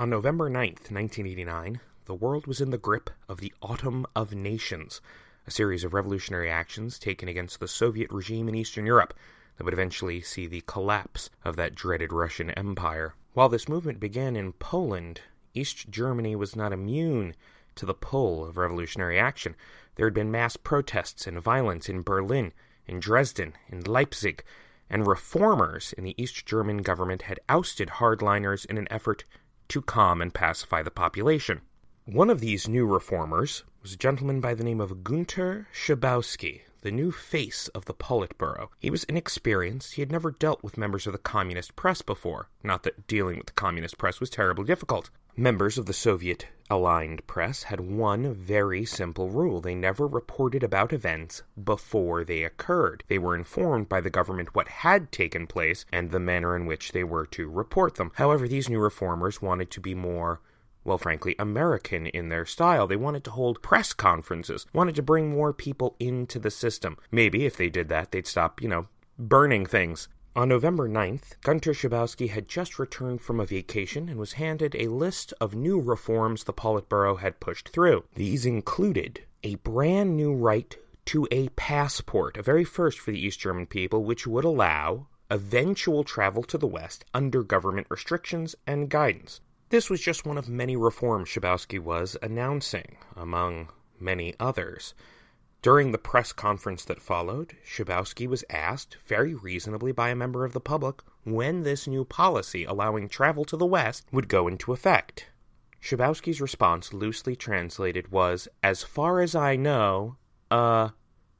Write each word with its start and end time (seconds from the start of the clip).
On 0.00 0.08
November 0.08 0.48
9th, 0.48 0.90
1989, 0.90 1.78
the 2.06 2.14
world 2.14 2.46
was 2.46 2.62
in 2.62 2.70
the 2.70 2.78
grip 2.78 3.10
of 3.28 3.38
the 3.38 3.52
Autumn 3.60 4.06
of 4.16 4.32
Nations, 4.34 5.02
a 5.46 5.50
series 5.50 5.84
of 5.84 5.92
revolutionary 5.92 6.50
actions 6.50 6.98
taken 6.98 7.28
against 7.28 7.60
the 7.60 7.68
Soviet 7.68 8.10
regime 8.10 8.48
in 8.48 8.54
Eastern 8.54 8.86
Europe 8.86 9.12
that 9.58 9.64
would 9.64 9.74
eventually 9.74 10.22
see 10.22 10.46
the 10.46 10.62
collapse 10.62 11.28
of 11.44 11.56
that 11.56 11.74
dreaded 11.74 12.14
Russian 12.14 12.48
Empire. 12.52 13.14
While 13.34 13.50
this 13.50 13.68
movement 13.68 14.00
began 14.00 14.36
in 14.36 14.54
Poland, 14.54 15.20
East 15.52 15.90
Germany 15.90 16.34
was 16.34 16.56
not 16.56 16.72
immune 16.72 17.34
to 17.74 17.84
the 17.84 17.92
pull 17.92 18.46
of 18.46 18.56
revolutionary 18.56 19.18
action. 19.18 19.54
There 19.96 20.06
had 20.06 20.14
been 20.14 20.30
mass 20.30 20.56
protests 20.56 21.26
and 21.26 21.38
violence 21.42 21.90
in 21.90 22.00
Berlin, 22.00 22.54
in 22.86 23.00
Dresden, 23.00 23.52
in 23.68 23.82
Leipzig, 23.82 24.44
and 24.88 25.06
reformers 25.06 25.92
in 25.92 26.04
the 26.04 26.14
East 26.16 26.46
German 26.46 26.78
government 26.78 27.22
had 27.22 27.38
ousted 27.50 27.90
hardliners 27.90 28.64
in 28.64 28.78
an 28.78 28.88
effort 28.90 29.24
to 29.70 29.80
calm 29.80 30.20
and 30.20 30.34
pacify 30.34 30.82
the 30.82 30.90
population. 30.90 31.60
One 32.04 32.28
of 32.28 32.40
these 32.40 32.68
new 32.68 32.86
reformers 32.86 33.62
was 33.82 33.92
a 33.92 33.96
gentleman 33.96 34.40
by 34.40 34.54
the 34.54 34.64
name 34.64 34.80
of 34.80 35.04
Gunter 35.04 35.68
Schabowski, 35.72 36.62
the 36.82 36.90
new 36.90 37.12
face 37.12 37.68
of 37.68 37.84
the 37.84 37.94
Politburo. 37.94 38.68
He 38.80 38.90
was 38.90 39.04
inexperienced. 39.04 39.94
He 39.94 40.02
had 40.02 40.10
never 40.10 40.32
dealt 40.32 40.62
with 40.64 40.76
members 40.76 41.06
of 41.06 41.12
the 41.12 41.18
communist 41.18 41.76
press 41.76 42.02
before. 42.02 42.48
Not 42.64 42.82
that 42.82 43.06
dealing 43.06 43.38
with 43.38 43.46
the 43.46 43.52
communist 43.52 43.96
press 43.96 44.18
was 44.18 44.28
terribly 44.28 44.64
difficult. 44.64 45.10
Members 45.36 45.78
of 45.78 45.86
the 45.86 45.92
Soviet 45.92 46.46
aligned 46.68 47.26
press 47.26 47.64
had 47.64 47.80
one 47.80 48.34
very 48.34 48.84
simple 48.84 49.30
rule. 49.30 49.60
They 49.60 49.74
never 49.74 50.06
reported 50.06 50.62
about 50.62 50.92
events 50.92 51.42
before 51.62 52.24
they 52.24 52.42
occurred. 52.42 53.04
They 53.08 53.18
were 53.18 53.36
informed 53.36 53.88
by 53.88 54.00
the 54.00 54.10
government 54.10 54.54
what 54.54 54.68
had 54.68 55.12
taken 55.12 55.46
place 55.46 55.84
and 55.92 56.10
the 56.10 56.20
manner 56.20 56.56
in 56.56 56.66
which 56.66 56.92
they 56.92 57.04
were 57.04 57.26
to 57.26 57.48
report 57.48 57.94
them. 57.94 58.10
However, 58.16 58.48
these 58.48 58.68
new 58.68 58.80
reformers 58.80 59.40
wanted 59.40 59.70
to 59.70 59.80
be 59.80 59.94
more 59.94 60.40
well, 60.82 60.98
frankly, 60.98 61.36
American 61.38 62.06
in 62.06 62.30
their 62.30 62.46
style. 62.46 62.86
They 62.86 62.96
wanted 62.96 63.22
to 63.24 63.30
hold 63.32 63.62
press 63.62 63.92
conferences, 63.92 64.66
wanted 64.72 64.94
to 64.96 65.02
bring 65.02 65.30
more 65.30 65.52
people 65.52 65.94
into 66.00 66.38
the 66.38 66.50
system. 66.50 66.96
Maybe 67.10 67.44
if 67.44 67.56
they 67.56 67.68
did 67.68 67.88
that, 67.90 68.12
they'd 68.12 68.26
stop, 68.26 68.62
you 68.62 68.68
know, 68.68 68.88
burning 69.18 69.66
things. 69.66 70.08
On 70.36 70.48
November 70.48 70.88
9th, 70.88 71.40
Gunter 71.42 71.72
Schabowski 71.72 72.28
had 72.28 72.46
just 72.46 72.78
returned 72.78 73.20
from 73.20 73.40
a 73.40 73.44
vacation 73.44 74.08
and 74.08 74.16
was 74.16 74.34
handed 74.34 74.76
a 74.76 74.86
list 74.86 75.34
of 75.40 75.56
new 75.56 75.80
reforms 75.80 76.44
the 76.44 76.52
Politburo 76.52 77.18
had 77.18 77.40
pushed 77.40 77.70
through. 77.70 78.04
These 78.14 78.46
included 78.46 79.24
a 79.42 79.56
brand 79.56 80.16
new 80.16 80.32
right 80.32 80.76
to 81.06 81.26
a 81.32 81.48
passport, 81.50 82.36
a 82.36 82.44
very 82.44 82.62
first 82.62 83.00
for 83.00 83.10
the 83.10 83.18
East 83.18 83.40
German 83.40 83.66
people, 83.66 84.04
which 84.04 84.24
would 84.24 84.44
allow 84.44 85.08
eventual 85.30 86.04
travel 86.04 86.44
to 86.44 86.56
the 86.56 86.66
West 86.66 87.04
under 87.12 87.42
government 87.42 87.88
restrictions 87.90 88.54
and 88.68 88.88
guidance. 88.88 89.40
This 89.70 89.90
was 89.90 90.00
just 90.00 90.24
one 90.24 90.38
of 90.38 90.48
many 90.48 90.76
reforms 90.76 91.28
Schabowski 91.28 91.80
was 91.80 92.16
announcing, 92.22 92.98
among 93.16 93.68
many 93.98 94.36
others. 94.38 94.94
During 95.62 95.92
the 95.92 95.98
press 95.98 96.32
conference 96.32 96.86
that 96.86 97.02
followed, 97.02 97.54
Schabowski 97.66 98.26
was 98.26 98.44
asked, 98.48 98.96
very 99.06 99.34
reasonably 99.34 99.92
by 99.92 100.08
a 100.08 100.14
member 100.14 100.46
of 100.46 100.54
the 100.54 100.60
public, 100.60 101.02
when 101.24 101.64
this 101.64 101.86
new 101.86 102.04
policy 102.04 102.64
allowing 102.64 103.10
travel 103.10 103.44
to 103.44 103.58
the 103.58 103.66
West 103.66 104.06
would 104.10 104.28
go 104.28 104.48
into 104.48 104.72
effect. 104.72 105.26
Schabowski's 105.82 106.40
response, 106.40 106.94
loosely 106.94 107.36
translated, 107.36 108.10
was, 108.10 108.48
As 108.62 108.82
far 108.82 109.20
as 109.20 109.34
I 109.34 109.56
know, 109.56 110.16
uh, 110.50 110.90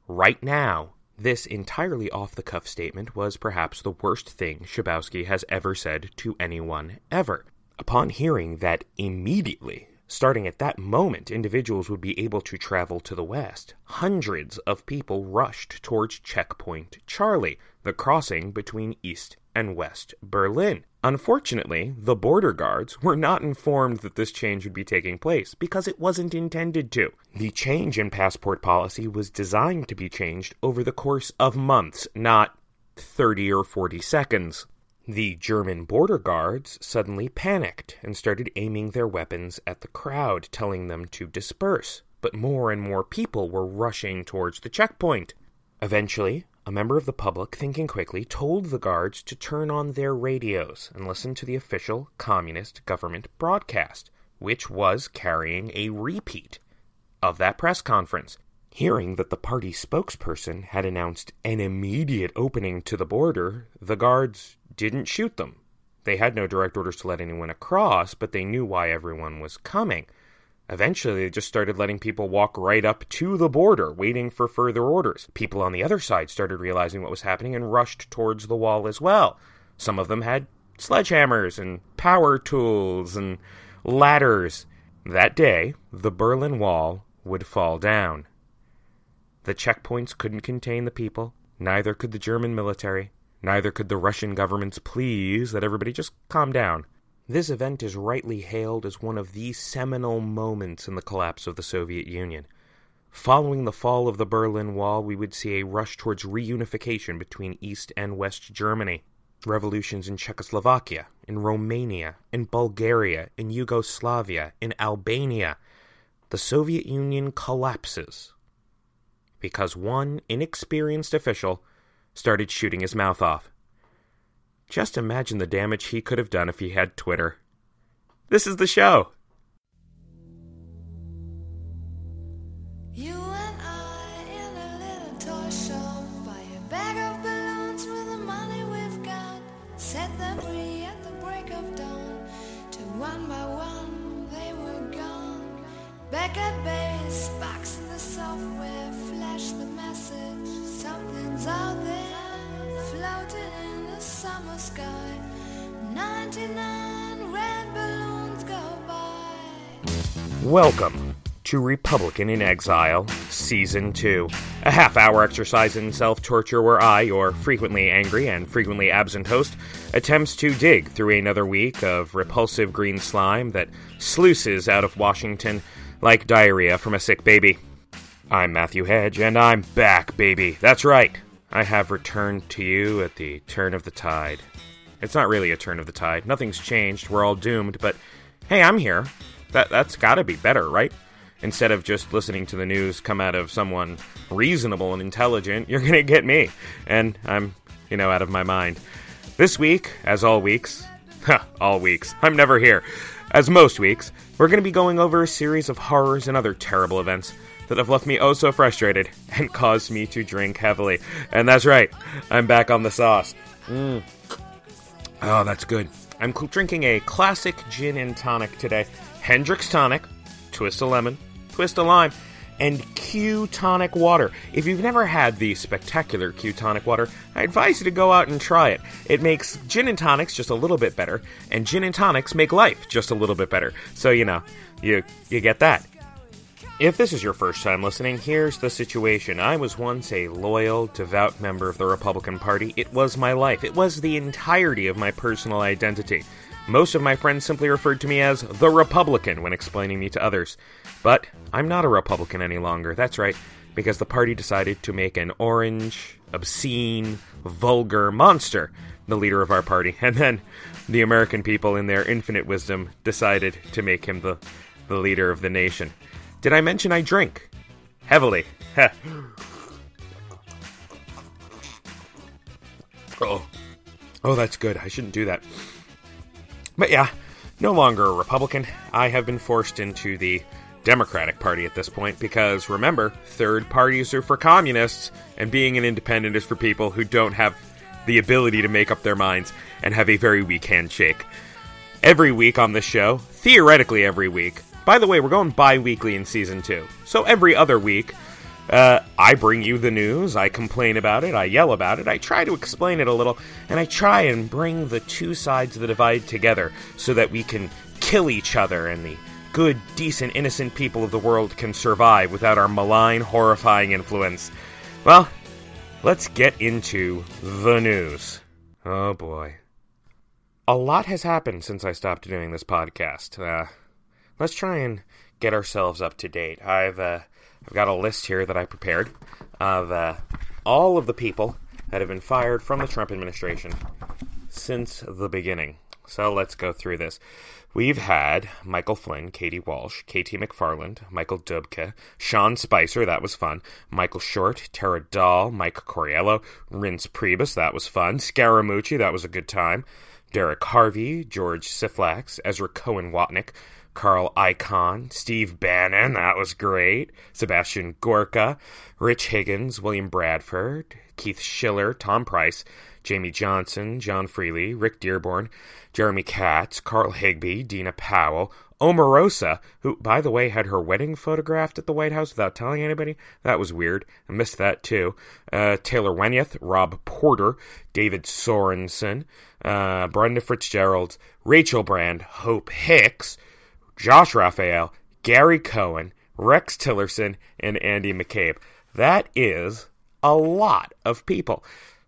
right 0.07 0.41
now. 0.43 0.93
This 1.17 1.45
entirely 1.45 2.09
off 2.09 2.35
the 2.35 2.43
cuff 2.43 2.67
statement 2.67 3.15
was 3.15 3.37
perhaps 3.37 3.81
the 3.81 3.91
worst 3.91 4.29
thing 4.29 4.65
Schabowski 4.65 5.25
has 5.25 5.45
ever 5.49 5.75
said 5.75 6.09
to 6.17 6.35
anyone 6.39 6.99
ever. 7.11 7.45
Upon 7.77 8.09
hearing 8.09 8.57
that 8.57 8.83
immediately 8.97 9.87
Starting 10.11 10.45
at 10.45 10.59
that 10.59 10.77
moment, 10.77 11.31
individuals 11.31 11.89
would 11.89 12.01
be 12.01 12.19
able 12.19 12.41
to 12.41 12.57
travel 12.57 12.99
to 12.99 13.15
the 13.15 13.23
west. 13.23 13.75
Hundreds 13.85 14.57
of 14.67 14.85
people 14.85 15.23
rushed 15.23 15.81
towards 15.81 16.19
Checkpoint 16.19 16.97
Charlie, 17.07 17.57
the 17.83 17.93
crossing 17.93 18.51
between 18.51 18.97
East 19.01 19.37
and 19.55 19.73
West 19.73 20.13
Berlin. 20.21 20.83
Unfortunately, 21.01 21.95
the 21.97 22.13
border 22.13 22.51
guards 22.51 23.01
were 23.01 23.15
not 23.15 23.41
informed 23.41 23.99
that 23.99 24.17
this 24.17 24.33
change 24.33 24.65
would 24.65 24.73
be 24.73 24.83
taking 24.83 25.17
place 25.17 25.53
because 25.53 25.87
it 25.87 25.97
wasn't 25.97 26.35
intended 26.35 26.91
to. 26.91 27.13
The 27.33 27.49
change 27.49 27.97
in 27.97 28.09
passport 28.09 28.61
policy 28.61 29.07
was 29.07 29.29
designed 29.29 29.87
to 29.87 29.95
be 29.95 30.09
changed 30.09 30.55
over 30.61 30.83
the 30.83 30.91
course 30.91 31.31
of 31.39 31.55
months, 31.55 32.05
not 32.13 32.57
30 32.97 33.53
or 33.53 33.63
40 33.63 34.01
seconds. 34.01 34.67
The 35.07 35.35
German 35.35 35.85
border 35.85 36.19
guards 36.19 36.77
suddenly 36.79 37.27
panicked 37.27 37.97
and 38.03 38.15
started 38.15 38.51
aiming 38.55 38.91
their 38.91 39.07
weapons 39.07 39.59
at 39.65 39.81
the 39.81 39.87
crowd, 39.87 40.47
telling 40.51 40.87
them 40.87 41.05
to 41.05 41.25
disperse. 41.25 42.03
But 42.21 42.35
more 42.35 42.71
and 42.71 42.79
more 42.79 43.03
people 43.03 43.49
were 43.49 43.65
rushing 43.65 44.23
towards 44.23 44.59
the 44.59 44.69
checkpoint. 44.69 45.33
Eventually, 45.81 46.45
a 46.67 46.71
member 46.71 46.97
of 46.97 47.07
the 47.07 47.13
public, 47.13 47.55
thinking 47.55 47.87
quickly, 47.87 48.23
told 48.23 48.65
the 48.65 48.77
guards 48.77 49.23
to 49.23 49.35
turn 49.35 49.71
on 49.71 49.93
their 49.93 50.13
radios 50.13 50.91
and 50.93 51.07
listen 51.07 51.33
to 51.33 51.45
the 51.47 51.55
official 51.55 52.11
communist 52.19 52.85
government 52.85 53.27
broadcast, 53.39 54.11
which 54.37 54.69
was 54.69 55.07
carrying 55.07 55.71
a 55.73 55.89
repeat 55.89 56.59
of 57.23 57.39
that 57.39 57.57
press 57.57 57.81
conference. 57.81 58.37
Hearing 58.69 59.15
that 59.15 59.31
the 59.31 59.37
party 59.37 59.73
spokesperson 59.73 60.63
had 60.63 60.85
announced 60.85 61.33
an 61.43 61.59
immediate 61.59 62.31
opening 62.35 62.83
to 62.83 62.95
the 62.95 63.05
border, 63.05 63.67
the 63.81 63.97
guards 63.97 64.55
didn't 64.89 65.05
shoot 65.05 65.37
them. 65.37 65.57
They 66.03 66.17
had 66.17 66.35
no 66.35 66.47
direct 66.47 66.77
orders 66.77 66.95
to 66.97 67.07
let 67.07 67.21
anyone 67.21 67.49
across, 67.49 68.13
but 68.13 68.31
they 68.31 68.43
knew 68.43 68.65
why 68.65 68.89
everyone 68.89 69.39
was 69.39 69.57
coming. 69.57 70.07
Eventually, 70.69 71.23
they 71.23 71.29
just 71.29 71.47
started 71.47 71.77
letting 71.77 71.99
people 71.99 72.29
walk 72.29 72.57
right 72.57 72.85
up 72.85 73.07
to 73.09 73.37
the 73.37 73.49
border, 73.49 73.91
waiting 73.91 74.29
for 74.29 74.47
further 74.47 74.83
orders. 74.83 75.27
People 75.33 75.61
on 75.61 75.73
the 75.73 75.83
other 75.83 75.99
side 75.99 76.29
started 76.29 76.57
realizing 76.57 77.01
what 77.01 77.11
was 77.11 77.23
happening 77.23 77.55
and 77.55 77.73
rushed 77.73 78.09
towards 78.09 78.47
the 78.47 78.55
wall 78.55 78.87
as 78.87 79.01
well. 79.01 79.37
Some 79.77 79.99
of 79.99 80.07
them 80.07 80.21
had 80.21 80.47
sledgehammers 80.77 81.59
and 81.59 81.81
power 81.97 82.39
tools 82.39 83.15
and 83.15 83.37
ladders. 83.83 84.65
That 85.05 85.35
day, 85.35 85.73
the 85.91 86.11
Berlin 86.11 86.57
Wall 86.57 87.03
would 87.25 87.45
fall 87.45 87.77
down. 87.77 88.27
The 89.43 89.55
checkpoints 89.55 90.17
couldn't 90.17 90.41
contain 90.41 90.85
the 90.85 90.91
people, 90.91 91.33
neither 91.59 91.93
could 91.93 92.11
the 92.11 92.19
German 92.19 92.55
military. 92.55 93.11
Neither 93.43 93.71
could 93.71 93.89
the 93.89 93.97
Russian 93.97 94.35
government's 94.35 94.79
pleas 94.79 95.51
that 95.51 95.63
everybody 95.63 95.91
just 95.91 96.13
calm 96.29 96.51
down. 96.51 96.85
This 97.27 97.49
event 97.49 97.81
is 97.81 97.95
rightly 97.95 98.41
hailed 98.41 98.85
as 98.85 99.01
one 99.01 99.17
of 99.17 99.33
the 99.33 99.53
seminal 99.53 100.19
moments 100.19 100.87
in 100.87 100.95
the 100.95 101.01
collapse 101.01 101.47
of 101.47 101.55
the 101.55 101.63
Soviet 101.63 102.07
Union. 102.07 102.45
Following 103.09 103.65
the 103.65 103.71
fall 103.71 104.07
of 104.07 104.17
the 104.17 104.25
Berlin 104.25 104.75
Wall, 104.75 105.03
we 105.03 105.15
would 105.15 105.33
see 105.33 105.59
a 105.59 105.65
rush 105.65 105.97
towards 105.97 106.23
reunification 106.23 107.17
between 107.17 107.57
East 107.61 107.91
and 107.97 108.17
West 108.17 108.53
Germany. 108.53 109.03
Revolutions 109.45 110.07
in 110.07 110.17
Czechoslovakia, 110.17 111.07
in 111.27 111.39
Romania, 111.39 112.17
in 112.31 112.45
Bulgaria, 112.45 113.29
in 113.37 113.49
Yugoslavia, 113.49 114.53
in 114.61 114.73
Albania. 114.79 115.57
The 116.29 116.37
Soviet 116.37 116.85
Union 116.85 117.31
collapses 117.31 118.33
because 119.41 119.75
one 119.75 120.21
inexperienced 120.29 121.13
official 121.13 121.63
started 122.13 122.51
shooting 122.51 122.81
his 122.81 122.95
mouth 122.95 123.21
off. 123.21 123.49
Just 124.69 124.97
imagine 124.97 125.37
the 125.37 125.47
damage 125.47 125.85
he 125.85 126.01
could 126.01 126.17
have 126.17 126.29
done 126.29 126.49
if 126.49 126.59
he 126.59 126.69
had 126.69 126.95
Twitter. 126.95 127.37
This 128.29 128.47
is 128.47 128.55
the 128.55 128.67
show. 128.67 129.09
Welcome 160.43 161.15
to 161.43 161.59
Republican 161.59 162.27
in 162.27 162.41
Exile, 162.41 163.07
Season 163.29 163.93
2, 163.93 164.27
a 164.63 164.71
half 164.71 164.97
hour 164.97 165.23
exercise 165.23 165.75
in 165.75 165.93
self 165.93 166.23
torture 166.23 166.63
where 166.63 166.81
I, 166.81 167.01
your 167.01 167.31
frequently 167.31 167.91
angry 167.91 168.27
and 168.27 168.47
frequently 168.47 168.89
absent 168.89 169.27
host, 169.27 169.55
attempts 169.93 170.35
to 170.37 170.55
dig 170.55 170.89
through 170.89 171.19
another 171.19 171.45
week 171.45 171.83
of 171.83 172.15
repulsive 172.15 172.73
green 172.73 172.97
slime 172.97 173.51
that 173.51 173.69
sluices 173.99 174.67
out 174.67 174.83
of 174.83 174.97
Washington 174.97 175.61
like 176.01 176.25
diarrhea 176.25 176.79
from 176.79 176.95
a 176.95 176.99
sick 176.99 177.23
baby. 177.23 177.59
I'm 178.31 178.51
Matthew 178.51 178.85
Hedge, 178.85 179.19
and 179.19 179.37
I'm 179.37 179.61
back, 179.75 180.17
baby. 180.17 180.57
That's 180.59 180.83
right. 180.83 181.15
I 181.51 181.61
have 181.61 181.91
returned 181.91 182.49
to 182.49 182.63
you 182.63 183.03
at 183.03 183.15
the 183.15 183.41
turn 183.41 183.75
of 183.75 183.83
the 183.83 183.91
tide. 183.91 184.39
It's 185.03 185.13
not 185.13 185.29
really 185.29 185.51
a 185.51 185.57
turn 185.57 185.79
of 185.79 185.85
the 185.85 185.91
tide. 185.91 186.25
Nothing's 186.25 186.57
changed. 186.57 187.11
We're 187.11 187.23
all 187.23 187.35
doomed, 187.35 187.77
but 187.79 187.95
hey, 188.49 188.63
I'm 188.63 188.79
here. 188.79 189.05
That 189.51 189.69
that's 189.69 189.95
got 189.95 190.15
to 190.15 190.23
be 190.23 190.35
better, 190.35 190.69
right? 190.69 190.91
Instead 191.41 191.71
of 191.71 191.83
just 191.83 192.13
listening 192.13 192.45
to 192.47 192.55
the 192.55 192.65
news 192.65 192.99
come 192.99 193.19
out 193.19 193.33
of 193.33 193.51
someone 193.51 193.97
reasonable 194.29 194.93
and 194.93 195.01
intelligent, 195.01 195.69
you're 195.69 195.79
going 195.87 195.93
to 195.93 196.03
get 196.03 196.23
me. 196.23 196.49
And 196.87 197.17
I'm, 197.25 197.55
you 197.89 197.97
know, 197.97 198.11
out 198.11 198.21
of 198.21 198.29
my 198.29 198.43
mind. 198.43 198.79
This 199.37 199.57
week, 199.57 199.91
as 200.03 200.23
all 200.23 200.41
weeks, 200.41 200.85
all 201.61 201.79
weeks, 201.79 202.13
I'm 202.21 202.35
never 202.35 202.59
here. 202.59 202.83
As 203.31 203.49
most 203.49 203.79
weeks, 203.79 204.11
we're 204.37 204.49
going 204.49 204.59
to 204.59 204.63
be 204.63 204.71
going 204.71 204.99
over 204.99 205.23
a 205.23 205.27
series 205.27 205.69
of 205.69 205.77
horrors 205.77 206.27
and 206.27 206.35
other 206.35 206.53
terrible 206.53 206.99
events 206.99 207.33
that 207.69 207.77
have 207.77 207.89
left 207.89 208.05
me 208.05 208.19
oh 208.19 208.33
so 208.33 208.51
frustrated 208.51 209.09
and 209.37 209.51
caused 209.51 209.89
me 209.89 210.05
to 210.07 210.23
drink 210.23 210.57
heavily. 210.57 210.99
And 211.31 211.47
that's 211.47 211.65
right, 211.65 211.89
I'm 212.29 212.45
back 212.45 212.69
on 212.69 212.83
the 212.83 212.91
sauce. 212.91 213.33
Mm. 213.67 214.03
Oh, 215.21 215.43
that's 215.43 215.63
good. 215.63 215.87
I'm 216.19 216.33
drinking 216.33 216.83
a 216.83 216.99
classic 216.99 217.55
gin 217.69 217.97
and 217.97 218.15
tonic 218.15 218.55
today 218.57 218.85
Hendrick's 219.21 219.69
Tonic, 219.69 220.03
twist 220.51 220.81
of 220.81 220.89
lemon, 220.89 221.17
twist 221.51 221.77
of 221.77 221.85
lime, 221.85 222.11
and 222.59 222.83
Q 222.95 223.47
tonic 223.47 223.95
water. 223.95 224.31
If 224.53 224.67
you've 224.67 224.81
never 224.81 225.05
had 225.05 225.37
the 225.37 225.55
spectacular 225.55 226.31
Q 226.31 226.53
tonic 226.53 226.85
water, 226.85 227.09
I 227.33 227.43
advise 227.43 227.79
you 227.79 227.85
to 227.85 227.91
go 227.91 228.11
out 228.11 228.27
and 228.27 228.39
try 228.39 228.69
it. 228.69 228.81
It 229.05 229.21
makes 229.21 229.57
gin 229.67 229.87
and 229.87 229.97
tonics 229.97 230.35
just 230.35 230.49
a 230.49 230.55
little 230.55 230.77
bit 230.77 230.95
better, 230.95 231.21
and 231.49 231.65
gin 231.65 231.83
and 231.83 231.93
tonics 231.93 232.35
make 232.35 232.51
life 232.51 232.87
just 232.89 233.09
a 233.09 233.15
little 233.15 233.35
bit 233.35 233.49
better. 233.49 233.73
So, 233.95 234.11
you 234.11 234.25
know, 234.25 234.43
you 234.81 235.03
you 235.29 235.41
get 235.41 235.59
that. 235.59 235.85
If 236.79 236.97
this 236.97 237.13
is 237.13 237.21
your 237.21 237.33
first 237.33 237.61
time 237.61 237.83
listening, 237.83 238.17
here's 238.17 238.57
the 238.57 238.69
situation. 238.69 239.39
I 239.39 239.55
was 239.57 239.77
once 239.77 240.11
a 240.11 240.29
loyal, 240.29 240.87
devout 240.87 241.39
member 241.39 241.69
of 241.69 241.77
the 241.77 241.85
Republican 241.85 242.39
Party. 242.39 242.73
It 242.75 242.91
was 242.91 243.17
my 243.17 243.33
life. 243.33 243.63
It 243.63 243.75
was 243.75 244.01
the 244.01 244.17
entirety 244.17 244.87
of 244.87 244.97
my 244.97 245.11
personal 245.11 245.61
identity. 245.61 246.23
Most 246.71 246.95
of 246.95 247.01
my 247.01 247.17
friends 247.17 247.43
simply 247.43 247.67
referred 247.67 247.99
to 247.99 248.07
me 248.07 248.21
as 248.21 248.43
the 248.43 248.69
Republican 248.69 249.41
when 249.41 249.51
explaining 249.51 249.99
me 249.99 250.07
to 250.11 250.23
others. 250.23 250.55
But 251.03 251.27
I'm 251.51 251.67
not 251.67 251.83
a 251.83 251.89
Republican 251.89 252.41
any 252.41 252.59
longer. 252.59 252.95
That's 252.95 253.17
right, 253.17 253.35
because 253.75 253.97
the 253.97 254.05
party 254.05 254.33
decided 254.33 254.81
to 254.83 254.93
make 254.93 255.17
an 255.17 255.33
orange, 255.37 256.17
obscene, 256.31 257.19
vulgar 257.43 258.09
monster 258.09 258.71
the 259.05 259.17
leader 259.17 259.41
of 259.41 259.51
our 259.51 259.61
party. 259.61 259.97
And 260.01 260.15
then 260.15 260.39
the 260.87 261.01
American 261.01 261.43
people, 261.43 261.75
in 261.75 261.87
their 261.87 262.05
infinite 262.05 262.45
wisdom, 262.45 262.91
decided 263.03 263.57
to 263.73 263.81
make 263.81 264.05
him 264.05 264.21
the, 264.21 264.37
the 264.87 264.95
leader 264.95 265.29
of 265.29 265.41
the 265.41 265.49
nation. 265.49 265.91
Did 266.39 266.53
I 266.53 266.61
mention 266.61 266.93
I 266.93 267.01
drink? 267.01 267.49
Heavily. 268.05 268.45
oh. 273.19 273.45
Oh, 274.23 274.35
that's 274.35 274.55
good. 274.55 274.77
I 274.77 274.87
shouldn't 274.87 275.13
do 275.13 275.25
that. 275.25 275.43
But 276.81 276.89
yeah, 276.89 277.09
no 277.59 277.73
longer 277.73 278.05
a 278.05 278.13
Republican. 278.13 278.65
I 278.91 279.09
have 279.09 279.23
been 279.23 279.37
forced 279.37 279.79
into 279.79 280.17
the 280.17 280.41
Democratic 280.83 281.39
Party 281.39 281.63
at 281.67 281.75
this 281.75 281.89
point 281.89 282.17
because 282.17 282.69
remember, 282.69 283.11
third 283.23 283.69
parties 283.69 284.15
are 284.15 284.23
for 284.23 284.35
communists, 284.35 285.11
and 285.37 285.51
being 285.51 285.77
an 285.77 285.85
independent 285.85 286.35
is 286.35 286.43
for 286.43 286.55
people 286.55 286.89
who 286.89 287.03
don't 287.03 287.33
have 287.33 287.55
the 288.07 288.17
ability 288.17 288.63
to 288.63 288.67
make 288.67 288.89
up 288.89 289.03
their 289.03 289.15
minds 289.15 289.53
and 289.83 289.93
have 289.93 290.09
a 290.09 290.17
very 290.17 290.41
weak 290.41 290.65
handshake. 290.65 291.23
Every 292.01 292.31
week 292.31 292.57
on 292.57 292.73
this 292.73 292.83
show, 292.83 293.19
theoretically 293.19 294.03
every 294.03 294.27
week, 294.27 294.63
by 294.83 294.97
the 294.97 295.05
way, 295.05 295.19
we're 295.19 295.29
going 295.29 295.51
bi 295.51 295.77
weekly 295.77 296.15
in 296.15 296.25
season 296.25 296.63
two. 296.63 296.87
So 297.05 297.21
every 297.25 297.55
other 297.55 297.77
week, 297.77 298.15
uh, 298.71 299.01
I 299.21 299.35
bring 299.35 299.61
you 299.61 299.77
the 299.77 299.91
news, 299.91 300.35
I 300.35 300.49
complain 300.49 300.97
about 300.97 301.23
it, 301.23 301.35
I 301.35 301.43
yell 301.43 301.73
about 301.73 301.99
it, 301.99 302.07
I 302.07 302.17
try 302.17 302.43
to 302.43 302.55
explain 302.55 302.99
it 302.99 303.07
a 303.07 303.13
little, 303.13 303.37
and 303.69 303.79
I 303.79 303.85
try 303.85 304.21
and 304.21 304.49
bring 304.49 304.87
the 304.87 304.99
two 304.99 305.35
sides 305.35 305.75
of 305.75 305.81
the 305.83 305.87
divide 305.87 306.25
together 306.25 306.71
so 306.97 307.13
that 307.13 307.29
we 307.29 307.43
can 307.43 307.69
kill 307.99 308.31
each 308.31 308.55
other 308.55 308.87
and 308.87 309.05
the 309.05 309.15
good, 309.53 309.79
decent, 309.95 310.35
innocent 310.35 310.73
people 310.73 311.03
of 311.03 311.11
the 311.11 311.19
world 311.19 311.55
can 311.55 311.71
survive 311.71 312.31
without 312.31 312.57
our 312.57 312.67
malign, 312.67 313.21
horrifying 313.21 313.91
influence. 313.91 314.49
Well, 315.03 315.29
let's 316.01 316.27
get 316.29 316.59
into 316.59 317.23
the 317.43 317.79
news. 317.79 318.41
Oh 318.83 319.13
boy. 319.13 319.57
A 320.67 320.75
lot 320.75 321.05
has 321.05 321.21
happened 321.21 321.63
since 321.63 321.85
I 321.85 321.91
stopped 321.91 322.27
doing 322.27 322.49
this 322.49 322.63
podcast. 322.63 323.37
Uh, 323.37 323.69
let's 324.39 324.55
try 324.55 324.79
and 324.79 325.03
get 325.39 325.53
ourselves 325.53 326.01
up 326.01 326.17
to 326.17 326.27
date. 326.27 326.59
I've 326.65 326.99
uh, 326.99 327.19
I've 327.67 327.73
got 327.73 327.87
a 327.87 327.93
list 327.93 328.25
here 328.25 328.45
that 328.45 328.57
I 328.57 328.65
prepared 328.65 329.11
of 329.59 329.91
uh, 329.91 330.15
all 330.65 330.97
of 330.97 331.05
the 331.05 331.13
people 331.13 331.55
that 331.89 332.01
have 332.01 332.07
been 332.07 332.21
fired 332.21 332.63
from 332.63 332.79
the 332.79 332.87
Trump 332.87 333.11
administration 333.11 333.73
since 334.49 335.03
the 335.07 335.29
beginning. 335.29 335.77
So 336.07 336.33
let's 336.33 336.55
go 336.55 336.73
through 336.73 336.97
this. 336.97 337.19
We've 337.73 337.97
had 337.97 338.49
Michael 338.65 338.95
Flynn, 338.95 339.31
Katie 339.31 339.61
Walsh, 339.61 340.03
K.T. 340.05 340.37
McFarland, 340.37 341.09
Michael 341.09 341.39
Dubke, 341.39 341.93
Sean 342.17 342.57
Spicer, 342.57 343.05
that 343.05 343.21
was 343.21 343.33
fun, 343.33 343.61
Michael 343.89 344.19
Short, 344.19 344.67
Tera 344.73 345.05
Dahl, 345.09 345.51
Mike 345.51 345.75
Coriello, 345.75 346.43
Reince 346.69 347.07
Priebus, 347.07 347.55
that 347.55 347.73
was 347.73 347.87
fun, 347.87 348.17
Scaramucci, 348.17 348.97
that 348.97 349.13
was 349.13 349.23
a 349.23 349.29
good 349.29 349.47
time, 349.47 349.85
Derek 350.33 350.61
Harvey, 350.61 351.23
George 351.23 351.69
Sifakis, 351.69 352.41
Ezra 352.43 352.67
Cohen 352.67 353.13
Watnick, 353.13 353.51
Carl 353.93 354.31
Icahn, 354.35 355.11
Steve 355.11 355.59
Bannon, 355.59 356.13
that 356.13 356.37
was 356.37 356.53
great, 356.53 357.11
Sebastian 357.33 357.95
Gorka, 358.01 358.57
Rich 358.99 359.27
Higgins, 359.27 359.81
William 359.81 360.09
Bradford, 360.09 360.95
Keith 361.17 361.39
Schiller, 361.39 361.93
Tom 361.93 362.25
Price, 362.25 362.63
Jamie 363.03 363.31
Johnson, 363.31 363.99
John 363.99 364.27
Freely, 364.27 364.73
Rick 364.73 364.99
Dearborn, 364.99 365.49
Jeremy 365.93 366.23
Katz, 366.23 366.79
Carl 366.79 367.11
Higbie, 367.11 367.63
Dina 367.63 367.91
Powell, 367.91 368.51
Omarosa, 368.81 369.59
who, 369.81 369.95
by 369.97 370.21
the 370.21 370.31
way, 370.31 370.49
had 370.49 370.65
her 370.65 370.81
wedding 370.81 371.15
photographed 371.15 371.77
at 371.77 371.85
the 371.85 371.93
White 371.93 372.11
House 372.11 372.31
without 372.31 372.55
telling 372.55 372.81
anybody. 372.81 373.15
That 373.43 373.59
was 373.59 373.71
weird. 373.71 374.05
I 374.27 374.33
missed 374.33 374.57
that 374.57 374.81
too. 374.81 375.15
Uh, 375.53 375.77
Taylor 375.83 376.11
Weyeneth, 376.11 376.57
Rob 376.61 376.99
Porter, 377.05 377.57
David 377.93 378.23
Sorensen, 378.23 379.25
uh, 379.63 380.07
Brenda 380.07 380.41
Fitzgerald, 380.41 381.17
Rachel 381.45 381.83
Brand, 381.83 382.23
Hope 382.23 382.71
Hicks, 382.71 383.37
Josh 384.01 384.33
Raphael, 384.33 384.91
Gary 385.21 385.59
Cohn, 385.59 386.11
Rex 386.35 386.75
Tillerson, 386.75 387.35
and 387.59 387.77
Andy 387.83 388.13
McCabe. 388.13 388.57
That 388.95 389.29
is 389.35 389.85
a 390.23 390.33
lot 390.33 390.91
of 391.05 391.23
people. 391.27 391.63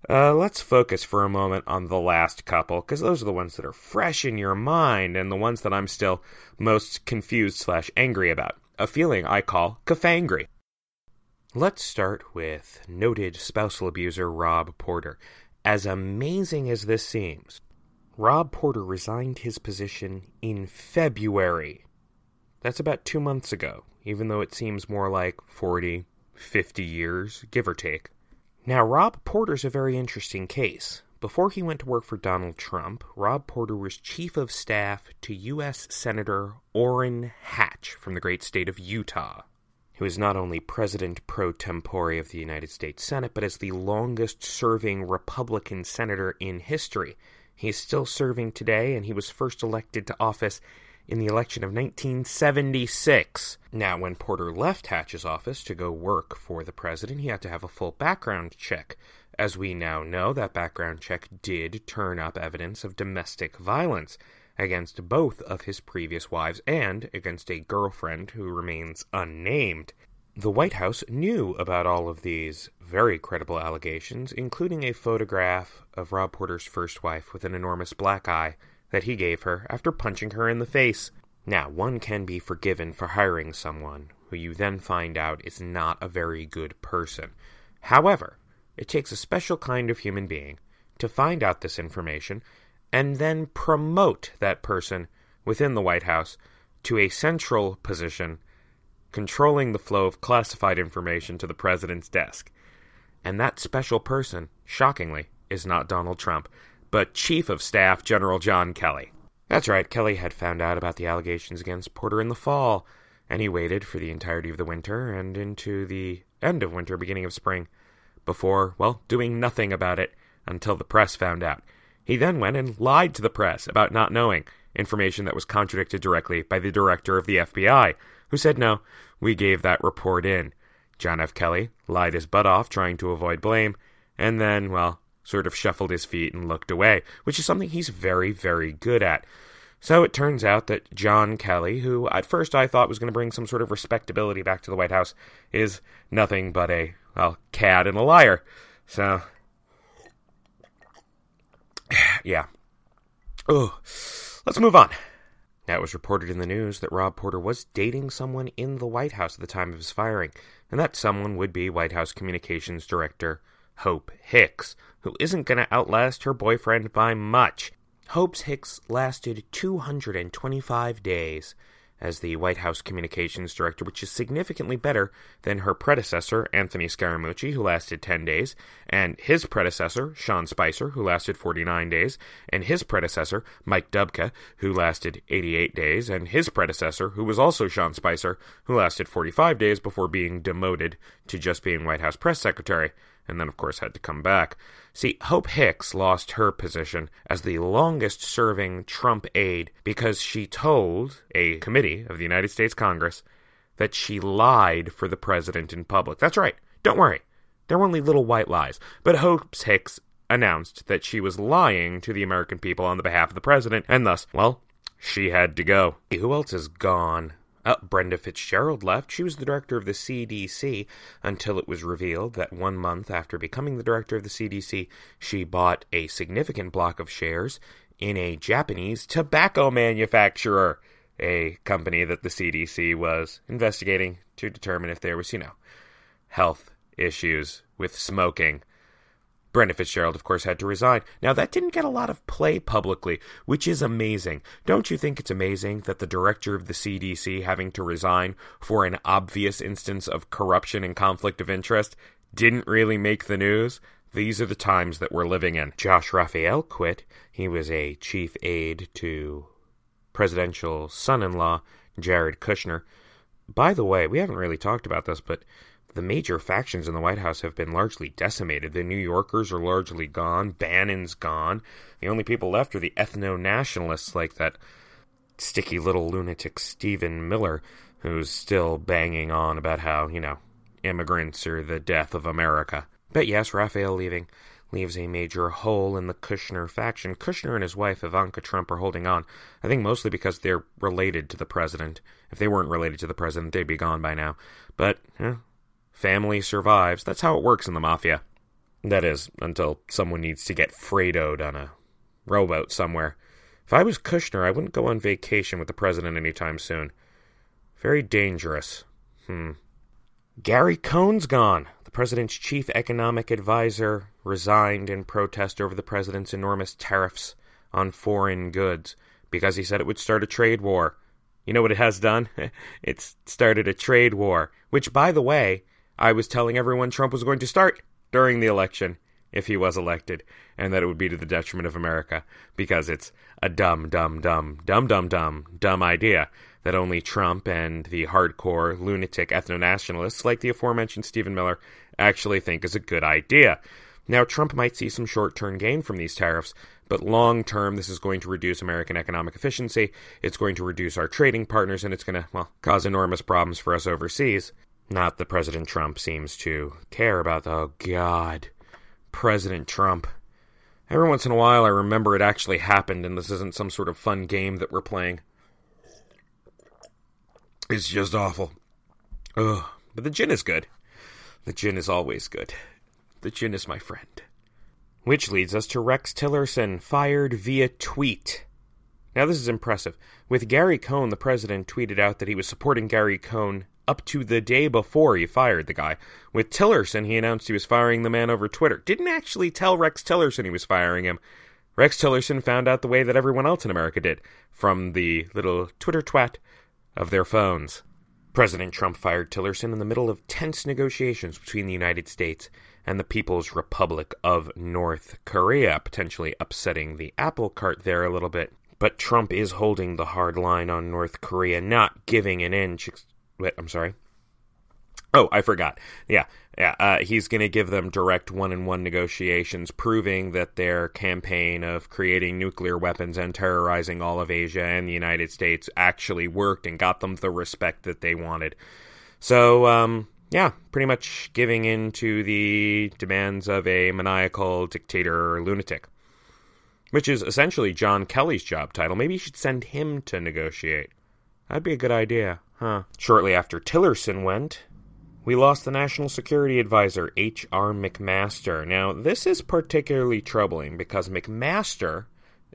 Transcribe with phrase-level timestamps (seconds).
[0.09, 3.57] Uh, let's focus for a moment on the last couple, because those are the ones
[3.57, 6.23] that are fresh in your mind and the ones that I'm still
[6.57, 8.55] most confused slash angry about.
[8.79, 10.47] A feeling I call kafangry.
[11.53, 15.19] Let's start with noted spousal abuser Rob Porter.
[15.63, 17.61] As amazing as this seems,
[18.17, 21.82] Rob Porter resigned his position in February.
[22.63, 27.67] That's about two months ago, even though it seems more like 40, 50 years, give
[27.67, 28.09] or take.
[28.65, 31.01] Now, Rob Porter's a very interesting case.
[31.19, 35.35] Before he went to work for Donald Trump, Rob Porter was chief of staff to
[35.35, 35.87] U.S.
[35.89, 39.41] Senator Orrin Hatch from the great state of Utah,
[39.95, 43.71] who is not only president pro tempore of the United States Senate, but is the
[43.71, 47.17] longest serving Republican senator in history.
[47.55, 50.61] He is still serving today, and he was first elected to office
[51.07, 53.57] in the election of 1976.
[53.71, 57.49] Now, when Porter left Hatch's office to go work for the president, he had to
[57.49, 58.97] have a full background check.
[59.37, 64.17] As we now know, that background check did turn up evidence of domestic violence
[64.57, 69.93] against both of his previous wives and against a girlfriend who remains unnamed.
[70.35, 76.11] The White House knew about all of these very credible allegations, including a photograph of
[76.11, 78.55] Rob Porter's first wife with an enormous black eye
[78.93, 81.09] that he gave her after punching her in the face.
[81.47, 85.97] Now, one can be forgiven for hiring someone who you then find out is not
[85.99, 87.31] a very good person.
[87.81, 88.37] However,
[88.77, 90.59] it takes a special kind of human being
[90.99, 92.43] to find out this information
[92.91, 95.07] and then promote that person
[95.43, 96.37] within the White House
[96.83, 98.37] to a central position
[99.11, 102.51] controlling the flow of classified information to the president's desk.
[103.23, 106.47] And that special person, shockingly, is not Donald Trump,
[106.93, 109.11] but Chief of Staff General John Kelly.
[109.47, 112.85] That's right, Kelly had found out about the allegations against Porter in the fall,
[113.27, 116.95] and he waited for the entirety of the winter and into the end of winter,
[116.95, 117.67] beginning of spring,
[118.27, 120.13] before, well, doing nothing about it
[120.45, 121.63] until the press found out.
[122.05, 124.45] He then went and lied to the press about not knowing,
[124.75, 127.95] information that was contradicted directly by the director of the FBI,
[128.29, 128.81] who said no,
[129.19, 130.53] we gave that report in.
[130.99, 131.33] John F.
[131.33, 133.75] Kelly lied his butt off trying to avoid blame,
[134.15, 137.89] and then, well, sort of shuffled his feet and looked away, which is something he's
[137.89, 139.25] very, very good at.
[139.79, 143.13] So it turns out that John Kelly, who at first I thought was going to
[143.13, 145.13] bring some sort of respectability back to the White House,
[145.51, 148.43] is nothing but a, well, cad and a liar.
[148.87, 149.21] So,
[152.23, 152.45] yeah.
[153.49, 153.77] Oh,
[154.45, 154.89] let's move on.
[155.67, 158.87] Now, it was reported in the news that Rob Porter was dating someone in the
[158.87, 160.31] White House at the time of his firing,
[160.71, 163.41] and that someone would be White House Communications Director
[163.77, 167.71] Hope Hicks, who isn't going to outlast her boyfriend by much.
[168.09, 171.55] Hope's Hicks lasted 225 days
[172.03, 175.11] as the White House Communications Director, which is significantly better
[175.43, 178.55] than her predecessor, Anthony Scaramucci, who lasted 10 days,
[178.89, 182.17] and his predecessor, Sean Spicer, who lasted 49 days,
[182.49, 187.69] and his predecessor, Mike Dubke, who lasted 88 days, and his predecessor, who was also
[187.69, 192.39] Sean Spicer, who lasted 45 days before being demoted to just being White House press
[192.39, 192.91] secretary
[193.27, 194.57] and then, of course, had to come back.
[194.93, 201.21] See, Hope Hicks lost her position as the longest serving Trump aide because she told
[201.33, 203.23] a committee of the United States Congress
[203.77, 206.19] that she lied for the president in public.
[206.19, 206.55] That's right.
[206.83, 207.21] Don't worry.
[207.67, 208.79] They're only little white lies.
[209.03, 209.99] But Hope Hicks
[210.29, 213.85] announced that she was lying to the American people on the behalf of the president,
[213.87, 214.61] and thus, well,
[214.97, 215.95] she had to go.
[216.11, 217.33] Who else is gone?
[217.65, 219.11] Uh, Brenda Fitzgerald left.
[219.11, 220.85] She was the director of the CDC
[221.21, 225.43] until it was revealed that one month after becoming the director of the CDC, she
[225.45, 227.59] bought a significant block of shares
[227.99, 230.79] in a Japanese tobacco manufacturer,
[231.19, 235.53] a company that the CDC was investigating to determine if there was, you know,
[236.27, 238.61] health issues with smoking.
[239.53, 241.01] Brenda Fitzgerald, of course, had to resign.
[241.21, 244.41] Now, that didn't get a lot of play publicly, which is amazing.
[244.65, 248.83] Don't you think it's amazing that the director of the CDC having to resign for
[248.83, 251.95] an obvious instance of corruption and conflict of interest
[252.33, 253.79] didn't really make the news?
[254.13, 255.73] These are the times that we're living in.
[255.77, 257.03] Josh Raphael quit.
[257.31, 259.45] He was a chief aide to
[260.13, 261.61] presidential son in law,
[261.99, 262.81] Jared Kushner.
[263.47, 265.43] By the way, we haven't really talked about this, but
[265.93, 268.73] the major factions in the White House have been largely decimated.
[268.73, 270.51] The New Yorkers are largely gone.
[270.51, 271.61] Bannon's gone.
[271.99, 274.57] The only people left are the ethno nationalists, like that
[275.37, 277.61] sticky little lunatic Stephen Miller,
[277.99, 280.37] who's still banging on about how, you know,
[280.83, 282.87] immigrants are the death of America.
[283.11, 284.27] But yes, Raphael leaving
[284.71, 287.15] leaves a major hole in the Kushner faction.
[287.15, 289.23] Kushner and his wife, Ivanka Trump, are holding on.
[289.61, 292.01] I think mostly because they're related to the president.
[292.31, 294.35] If they weren't related to the president, they'd be gone by now.
[294.75, 295.35] But, eh,
[295.93, 297.03] family survives.
[297.03, 298.21] That's how it works in the mafia.
[298.83, 301.71] That is, until someone needs to get Fredoed on a
[302.25, 303.15] rowboat somewhere.
[303.65, 306.91] If I was Kushner, I wouldn't go on vacation with the president anytime soon.
[307.77, 308.83] Very dangerous.
[309.27, 309.51] Hmm.
[310.41, 311.67] Gary Cohn's gone.
[311.85, 317.35] The president's chief economic advisor resigned in protest over the president's enormous tariffs
[317.71, 318.95] on foreign goods
[319.29, 320.97] because he said it would start a trade war.
[321.45, 322.29] You know what it has done?
[322.83, 325.63] it's started a trade war, which, by the way,
[325.97, 327.81] I was telling everyone Trump was going to start
[328.11, 328.97] during the election
[329.31, 330.23] if he was elected,
[330.57, 332.23] and that it would be to the detriment of America
[332.55, 336.29] because it's a dumb, dumb, dumb, dumb, dumb, dumb, dumb idea
[336.63, 341.59] that only Trump and the hardcore lunatic ethno nationalists like the aforementioned Stephen Miller
[341.99, 343.59] actually think is a good idea.
[344.07, 346.53] Now, Trump might see some short term gain from these tariffs,
[346.89, 349.91] but long term, this is going to reduce American economic efficiency.
[350.21, 353.59] It's going to reduce our trading partners, and it's going to, well, cause enormous problems
[353.59, 354.51] for us overseas.
[354.89, 358.49] Not that President Trump seems to care about, the, oh God,
[359.11, 360.07] President Trump.
[360.89, 363.89] Every once in a while, I remember it actually happened, and this isn't some sort
[363.89, 365.21] of fun game that we're playing.
[367.69, 368.51] It's just awful.
[369.35, 369.63] Ugh.
[369.95, 370.67] But the gin is good.
[371.45, 372.53] The gin is always good.
[373.21, 374.21] The gin is my friend.
[375.03, 378.45] Which leads us to Rex Tillerson, fired via tweet.
[379.15, 379.97] Now, this is impressive.
[380.29, 384.23] With Gary Cohn, the president tweeted out that he was supporting Gary Cohn up to
[384.23, 385.97] the day before he fired the guy.
[386.31, 388.77] With Tillerson, he announced he was firing the man over Twitter.
[388.77, 391.19] Didn't actually tell Rex Tillerson he was firing him.
[391.75, 394.21] Rex Tillerson found out the way that everyone else in America did
[394.51, 396.35] from the little Twitter twat
[396.95, 397.81] of their phones.
[398.33, 402.49] President Trump fired Tillerson in the middle of tense negotiations between the United States
[402.85, 408.29] and the People's Republic of North Korea, potentially upsetting the apple cart there a little
[408.29, 408.53] bit.
[408.79, 412.89] But Trump is holding the hard line on North Korea, not giving an inch.
[413.39, 413.93] Wait, I'm sorry.
[415.15, 415.79] Oh, I forgot.
[416.07, 416.25] Yeah,
[416.57, 416.73] yeah.
[416.79, 422.39] Uh, he's going to give them direct one-on-one negotiations, proving that their campaign of creating
[422.39, 426.99] nuclear weapons and terrorizing all of Asia and the United States actually worked and got
[426.99, 428.55] them the respect that they wanted.
[429.19, 435.87] So, um, yeah, pretty much giving in to the demands of a maniacal dictator lunatic,
[436.89, 438.95] which is essentially John Kelly's job title.
[438.95, 440.89] Maybe you should send him to negotiate.
[441.49, 442.83] That'd be a good idea, huh?
[442.97, 444.63] Shortly after Tillerson went,
[445.25, 447.73] we lost the National Security Advisor, H.R.
[447.73, 448.65] McMaster.
[448.65, 452.05] Now, this is particularly troubling because McMaster,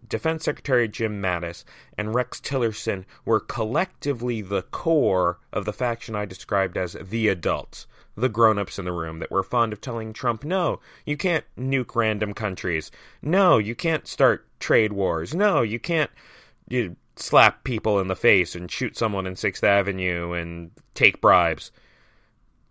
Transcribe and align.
Defense 0.07 0.45
Secretary 0.45 0.89
Jim 0.89 1.21
Mattis, 1.21 1.65
and 1.99 2.15
Rex 2.15 2.41
Tillerson 2.41 3.05
were 3.27 3.41
collectively 3.41 4.41
the 4.41 4.63
core 4.63 5.41
of 5.53 5.67
the 5.67 5.73
faction 5.73 6.17
I 6.17 6.25
described 6.25 6.79
as 6.79 6.97
the 7.01 7.29
adults, 7.29 7.87
the 8.17 8.31
grown 8.31 8.59
ups 8.59 8.79
in 8.79 8.87
the 8.87 8.93
room 8.93 9.19
that 9.19 9.31
were 9.31 9.43
fond 9.43 9.75
of 9.75 9.83
telling 9.83 10.15
Trump, 10.15 10.43
no, 10.43 10.81
you 11.05 11.17
can't 11.17 11.45
nuke 11.59 11.95
random 11.95 12.33
countries. 12.33 12.91
No, 13.21 13.59
you 13.59 13.75
can't 13.75 14.07
start 14.07 14.47
trade 14.59 14.95
wars. 14.95 15.35
No, 15.35 15.61
you 15.61 15.79
can't 15.79 16.11
you 16.69 16.97
slap 17.19 17.65
people 17.65 18.01
in 18.01 18.09
the 18.09 18.17
face 18.17 18.55
and 18.55 18.71
shoot 18.71 18.97
someone 18.97 19.27
in 19.27 19.37
Sixth 19.37 19.65
Avenue 19.65 20.33
and 20.33 20.71
take 20.95 21.21
bribes. 21.21 21.71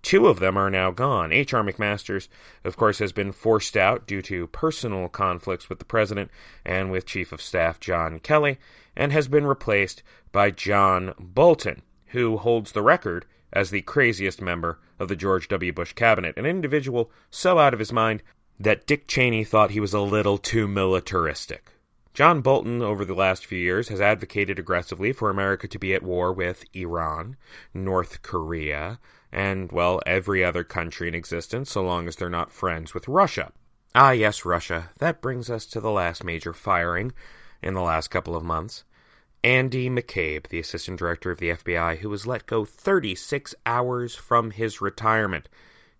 Two 0.02 0.28
of 0.28 0.40
them 0.40 0.58
are 0.58 0.70
now 0.70 0.92
gone. 0.92 1.34
H.R. 1.34 1.64
McMasters, 1.64 2.28
of 2.64 2.78
course, 2.78 3.00
has 3.00 3.12
been 3.12 3.32
forced 3.32 3.76
out 3.76 4.08
due 4.08 4.22
to 4.24 4.48
personal 4.48 5.10
conflicts 5.10 5.70
with 5.70 5.80
the 5.80 5.86
president 5.86 6.32
and 6.64 6.92
with 6.92 7.06
Chief 7.06 7.32
of 7.32 7.42
Staff 7.42 7.80
John 7.80 8.20
Kelly, 8.20 8.58
and 8.96 9.12
has 9.12 9.28
been 9.28 9.46
replaced 9.46 10.04
by 10.32 10.52
John 10.52 11.14
Bolton, 11.20 11.82
who 12.08 12.38
holds 12.38 12.72
the 12.72 12.82
record 12.82 13.26
as 13.52 13.70
the 13.70 13.82
craziest 13.82 14.42
member 14.42 14.80
of 15.00 15.08
the 15.08 15.16
George 15.16 15.48
W. 15.50 15.74
Bush 15.74 15.94
cabinet, 15.94 16.38
an 16.38 16.46
individual 16.46 17.12
so 17.30 17.60
out 17.60 17.74
of 17.74 17.80
his 17.80 17.92
mind 17.92 18.24
that 18.60 18.88
Dick 18.88 19.08
Cheney 19.08 19.44
thought 19.44 19.72
he 19.72 19.80
was 19.80 19.94
a 19.94 20.00
little 20.00 20.38
too 20.38 20.68
militaristic. 20.68 21.72
John 22.18 22.42
Bolton, 22.42 22.82
over 22.82 23.06
the 23.06 23.14
last 23.14 23.46
few 23.46 23.60
years, 23.60 23.90
has 23.90 24.02
advocated 24.02 24.58
aggressively 24.58 25.14
for 25.14 25.30
America 25.30 25.68
to 25.68 25.78
be 25.78 25.94
at 25.94 26.02
war 26.02 26.34
with 26.34 26.66
Iran, 26.74 27.38
North 27.76 28.24
Korea, 28.24 28.98
and, 29.32 29.72
well, 29.72 30.02
every 30.04 30.44
other 30.44 30.64
country 30.64 31.08
in 31.08 31.14
existence 31.14 31.70
so 31.70 31.84
long 31.84 32.08
as 32.08 32.16
they're 32.16 32.28
not 32.28 32.52
friends 32.52 32.96
with 32.96 33.08
Russia. 33.08 33.52
Ah, 33.94 34.10
yes, 34.10 34.46
Russia. 34.46 34.90
That 34.98 35.22
brings 35.22 35.52
us 35.52 35.68
to 35.68 35.80
the 35.80 35.92
last 35.92 36.24
major 36.24 36.54
firing 36.54 37.14
in 37.62 37.76
the 37.76 37.82
last 37.82 38.08
couple 38.08 38.36
of 38.36 38.44
months. 38.44 38.84
Andy 39.44 39.88
McCabe, 39.88 40.48
the 40.48 40.60
assistant 40.60 40.98
director 40.98 41.30
of 41.30 41.38
the 41.38 41.52
FBI, 41.52 42.00
who 42.00 42.10
was 42.10 42.26
let 42.26 42.48
go 42.48 42.66
36 42.66 43.54
hours 43.64 44.16
from 44.16 44.50
his 44.50 44.82
retirement. 44.82 45.50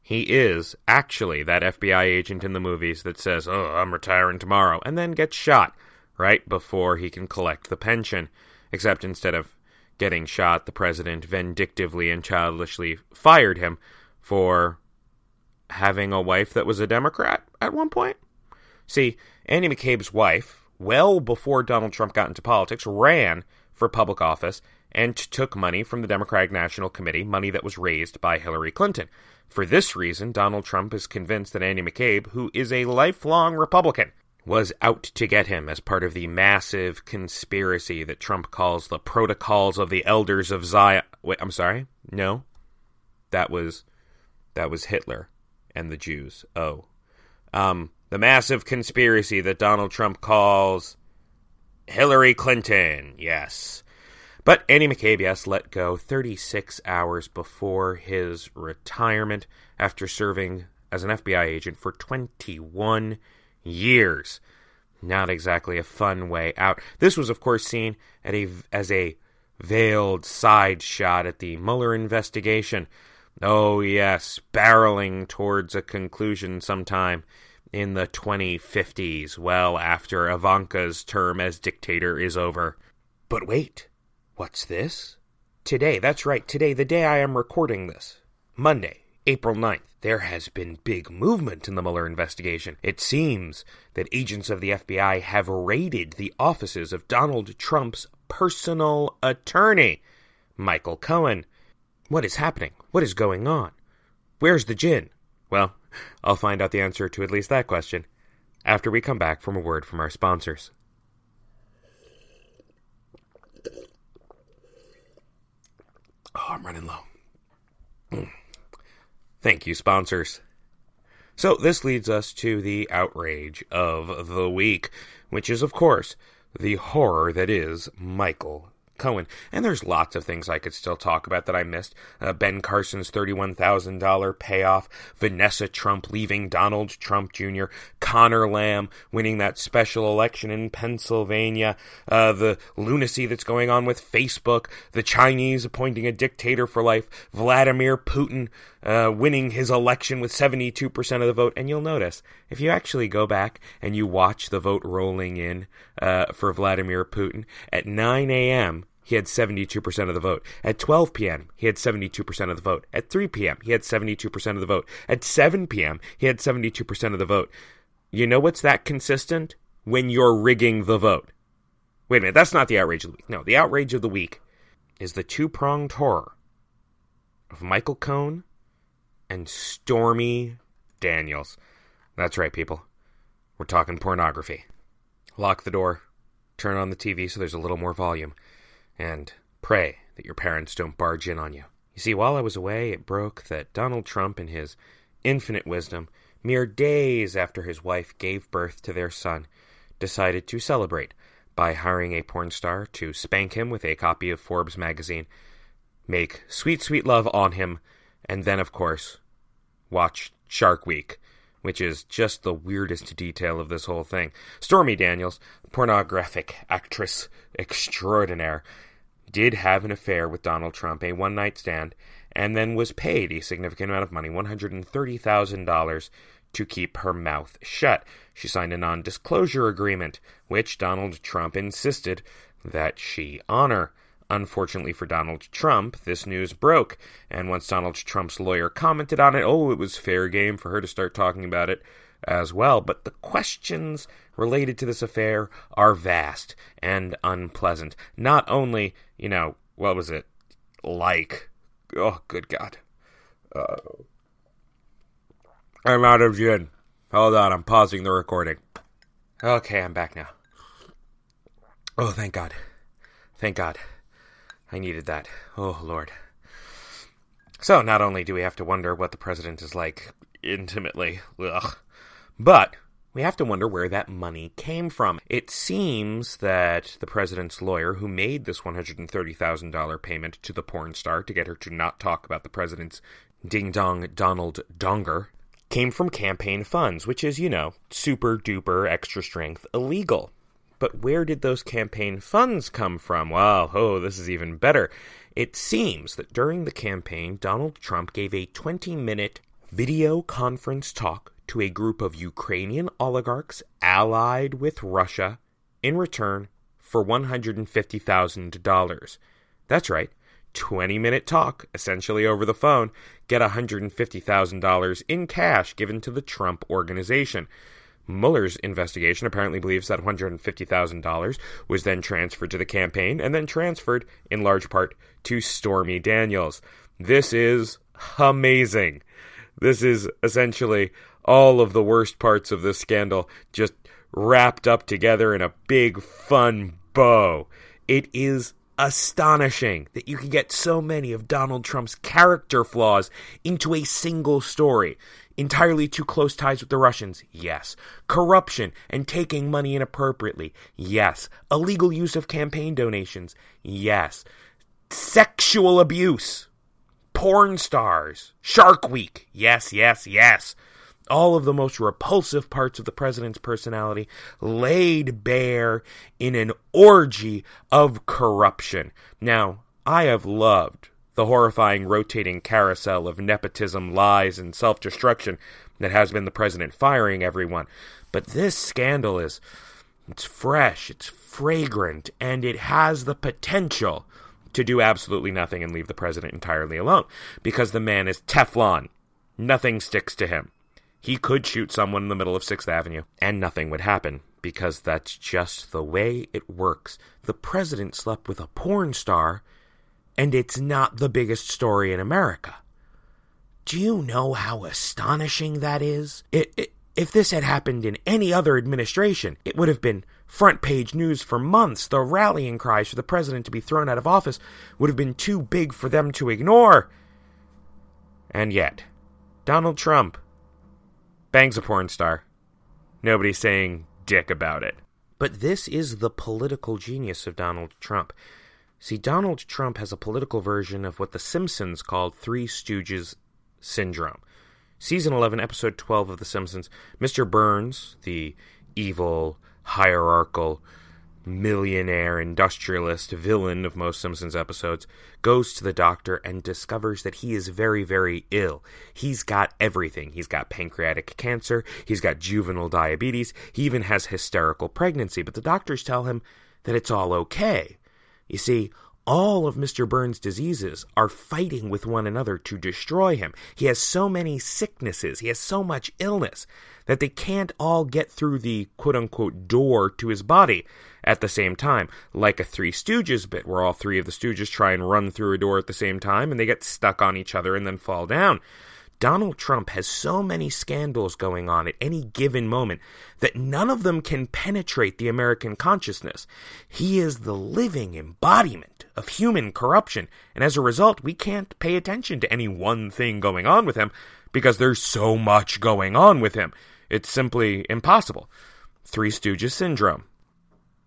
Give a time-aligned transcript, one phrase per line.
[0.02, 4.80] He is actually that FBI agent in the movies that says, Oh, I'm retiring tomorrow,
[4.84, 5.76] and then gets shot
[6.18, 8.30] right before he can collect the pension.
[8.72, 9.56] Except instead of
[9.98, 13.78] getting shot, the president vindictively and childishly fired him
[14.20, 14.80] for
[15.70, 18.18] having a wife that was a Democrat at one point.
[18.86, 24.62] See, Andy McCabe's wife, well before Donald Trump got into politics, ran for public office
[24.92, 29.10] and took money from the Democratic National Committee, money that was raised by Hillary Clinton.
[29.50, 34.12] For this reason, Donald Trump is convinced that Andy McCabe, who is a lifelong Republican,
[34.48, 38.98] was out to get him as part of the massive conspiracy that Trump calls the
[38.98, 41.04] Protocols of the Elders of Zion.
[41.22, 41.86] Wait, I'm sorry?
[42.10, 42.44] No.
[43.32, 43.84] That was
[44.54, 45.30] that was Hitler
[45.76, 46.46] and the Jews.
[46.56, 46.86] Oh.
[47.54, 50.96] Um the massive conspiracy that Donald Trump calls
[51.86, 53.16] Hillary Clinton.
[53.18, 53.84] Yes.
[54.46, 59.46] But Andy McCabe, yes, let go 36 hours before his retirement
[59.78, 63.18] after serving as an FBI agent for 21
[63.68, 64.40] years.
[65.02, 66.82] Not exactly a fun way out.
[67.00, 69.18] This was, of course, seen at a, as a
[69.60, 72.88] veiled side shot at the Mueller investigation.
[73.42, 77.24] Oh, yes, barreling towards a conclusion sometime
[77.72, 82.78] in the 2050s, well after Ivanka's term as dictator is over.
[83.30, 83.90] But wait,
[84.36, 85.18] what's this?
[85.64, 88.22] Today, that's right, today, the day I am recording this,
[88.56, 92.78] Monday, April 9th, there has been big movement in the Mueller investigation.
[92.82, 99.18] It seems that agents of the FBI have raided the offices of Donald Trump's personal
[99.22, 100.02] attorney,
[100.56, 101.46] Michael Cohen.
[102.08, 102.72] What is happening?
[102.92, 103.72] What is going on?
[104.40, 105.10] Where's the gin?
[105.50, 105.74] Well,
[106.24, 108.06] I'll find out the answer to at least that question
[108.64, 110.72] after we come back from a word from our sponsors.
[116.34, 117.07] Oh, I'm running low.
[119.48, 120.42] Thank you, sponsors.
[121.38, 124.90] So, this leads us to the outrage of the week,
[125.30, 126.18] which is, of course,
[126.60, 129.28] the horror that is Michael Cohen.
[129.52, 131.96] And there's lots of things I could still talk about that I missed.
[132.20, 137.66] Uh, ben Carson's $31,000 payoff, Vanessa Trump leaving Donald Trump Jr.,
[138.00, 141.78] Conor Lamb winning that special election in Pennsylvania,
[142.10, 147.08] uh, the lunacy that's going on with Facebook, the Chinese appointing a dictator for life,
[147.32, 148.50] Vladimir Putin
[148.84, 151.54] uh, winning his election with 72% of the vote.
[151.56, 155.68] And you'll notice, if you actually go back and you watch the vote rolling in
[156.02, 160.46] uh, for Vladimir Putin, at 9 a.m., he had 72% of the vote.
[160.66, 162.86] At 12 p.m., he had 72% of the vote.
[162.92, 164.88] At 3 p.m., he had 72% of the vote.
[165.08, 167.50] At 7 p.m., he had 72% of the vote.
[168.12, 169.56] You know what's that consistent?
[169.88, 171.32] when you're rigging the vote.
[172.10, 173.30] Wait a minute, that's not the outrage of the week.
[173.30, 174.42] No, the outrage of the week
[175.00, 176.34] is the two pronged horror
[177.50, 178.44] of Michael Cohen
[179.30, 180.58] and Stormy
[181.00, 181.58] Daniels.
[182.16, 182.84] That's right, people.
[183.58, 184.66] We're talking pornography.
[185.38, 186.02] Lock the door,
[186.58, 188.34] turn on the TV so there's a little more volume,
[188.98, 191.64] and pray that your parents don't barge in on you.
[191.94, 194.76] You see, while I was away, it broke that Donald Trump, in his
[195.24, 196.10] infinite wisdom,
[196.44, 199.48] mere days after his wife gave birth to their son,
[200.00, 201.14] decided to celebrate
[201.56, 205.26] by hiring a porn star to spank him with a copy of Forbes magazine,
[206.08, 207.80] make sweet, sweet love on him,
[208.30, 209.18] and then, of course,
[209.90, 211.20] watch Shark Week,
[211.62, 214.32] which is just the weirdest detail of this whole thing.
[214.60, 215.40] Stormy Daniels,
[215.72, 218.64] pornographic actress extraordinaire,
[219.32, 221.96] did have an affair with Donald Trump, a one night stand,
[222.32, 226.10] and then was paid a significant amount of money $130,000
[226.54, 228.04] to keep her mouth shut.
[228.34, 232.22] She signed a non disclosure agreement, which Donald Trump insisted
[232.64, 233.92] that she honor.
[234.30, 236.98] Unfortunately for Donald Trump, this news broke,
[237.30, 240.82] and once Donald Trump's lawyer commented on it, oh, it was fair game for her
[240.82, 241.82] to start talking about it
[242.26, 242.82] as well.
[242.82, 247.96] But the questions related to this affair are vast and unpleasant.
[248.18, 250.26] Not only, you know, what was it
[250.84, 251.50] like?
[251.96, 252.78] Oh, good God.
[253.56, 253.76] Uh,
[255.86, 256.70] I'm out of gin.
[257.14, 258.58] Hold on, I'm pausing the recording.
[259.42, 260.28] Okay, I'm back now.
[261.98, 262.54] Oh, thank God.
[263.38, 263.78] Thank God.
[264.72, 265.28] I needed that.
[265.58, 266.12] Oh, Lord.
[267.60, 271.78] So, not only do we have to wonder what the president is like intimately, ugh,
[272.38, 272.76] but
[273.14, 275.20] we have to wonder where that money came from.
[275.28, 281.24] It seems that the president's lawyer, who made this $130,000 payment to the porn star
[281.24, 283.02] to get her to not talk about the president's
[283.44, 285.30] ding dong Donald Donger,
[285.70, 290.32] came from campaign funds, which is, you know, super duper extra strength illegal.
[290.80, 293.30] But where did those campaign funds come from?
[293.30, 294.90] Well, oh, this is even better.
[295.36, 299.40] It seems that during the campaign, Donald Trump gave a 20 minute
[299.72, 305.40] video conference talk to a group of Ukrainian oligarchs allied with Russia
[305.82, 309.18] in return for $150,000.
[309.68, 310.12] That's right,
[310.54, 312.92] 20 minute talk, essentially over the phone,
[313.28, 317.48] get $150,000 in cash given to the Trump organization.
[318.08, 324.06] Mueller's investigation apparently believes that $150,000 was then transferred to the campaign and then transferred,
[324.32, 326.62] in large part, to Stormy Daniels.
[327.00, 327.78] This is
[328.18, 329.02] amazing.
[329.60, 330.92] This is essentially
[331.26, 333.74] all of the worst parts of this scandal just
[334.14, 337.48] wrapped up together in a big, fun bow.
[337.88, 343.10] It is astonishing that you can get so many of Donald Trump's character flaws
[343.44, 344.98] into a single story.
[345.38, 347.24] Entirely too close ties with the Russians?
[347.32, 347.76] Yes.
[348.08, 350.54] Corruption and taking money inappropriately?
[350.76, 351.30] Yes.
[351.52, 353.36] Illegal use of campaign donations?
[353.64, 354.24] Yes.
[354.90, 356.48] Sexual abuse?
[357.14, 358.34] Porn stars?
[358.42, 359.28] Shark Week?
[359.32, 360.56] Yes, yes, yes
[361.10, 364.08] all of the most repulsive parts of the president's personality
[364.42, 365.84] laid bare
[366.20, 368.92] in an orgy of corruption.
[369.22, 375.40] Now, I have loved the horrifying rotating carousel of nepotism, lies, and self destruction
[375.80, 377.66] that has been the president firing everyone.
[378.12, 379.42] But this scandal is
[380.08, 384.06] it's fresh, it's fragrant, and it has the potential
[384.54, 387.04] to do absolutely nothing and leave the president entirely alone
[387.42, 388.88] because the man is Teflon.
[389.40, 390.52] Nothing sticks to him.
[391.02, 394.82] He could shoot someone in the middle of 6th Avenue, and nothing would happen, because
[394.82, 396.98] that's just the way it works.
[397.24, 399.44] The president slept with a porn star,
[400.18, 402.56] and it's not the biggest story in America.
[403.66, 406.24] Do you know how astonishing that is?
[406.32, 410.62] It, it, if this had happened in any other administration, it would have been front
[410.62, 411.88] page news for months.
[411.88, 414.40] The rallying cries for the president to be thrown out of office
[414.80, 416.90] would have been too big for them to ignore.
[418.32, 418.84] And yet,
[419.46, 420.18] Donald Trump,
[421.32, 422.24] bangs a porn star.
[423.04, 424.76] Nobody's saying dick about it.
[425.20, 428.14] But this is the political genius of Donald Trump.
[428.80, 433.16] See, Donald Trump has a political version of what The Simpsons called Three Stooges
[433.60, 434.20] syndrome.
[434.80, 436.70] Season 11, episode 12 of The Simpsons,
[437.02, 437.30] Mr.
[437.30, 438.36] Burns, the
[438.76, 440.62] evil, hierarchical,
[441.26, 444.86] millionaire industrialist villain of most Simpsons episodes,
[445.24, 448.64] goes to the doctor and discovers that he is very, very ill.
[448.94, 450.12] He's got everything.
[450.14, 455.42] He's got pancreatic cancer, he's got juvenile diabetes, he even has hysterical pregnancy, but the
[455.42, 456.22] doctors tell him
[456.64, 457.78] that it's all okay.
[458.28, 458.72] You see,
[459.08, 459.88] all of Mr.
[459.88, 463.34] Burns' diseases are fighting with one another to destroy him.
[463.56, 466.46] He has so many sicknesses, he has so much illness
[466.88, 470.66] that they can't all get through the quote unquote door to his body
[471.06, 474.52] at the same time, like a Three Stooges bit where all three of the Stooges
[474.52, 477.16] try and run through a door at the same time and they get stuck on
[477.16, 478.42] each other and then fall down.
[479.00, 482.82] Donald Trump has so many scandals going on at any given moment
[483.20, 486.26] that none of them can penetrate the American consciousness.
[486.68, 491.76] He is the living embodiment of human corruption, and as a result, we can't pay
[491.76, 493.92] attention to any one thing going on with him
[494.32, 496.52] because there's so much going on with him.
[496.90, 498.30] It's simply impossible.
[498.84, 500.06] Three Stooges syndrome.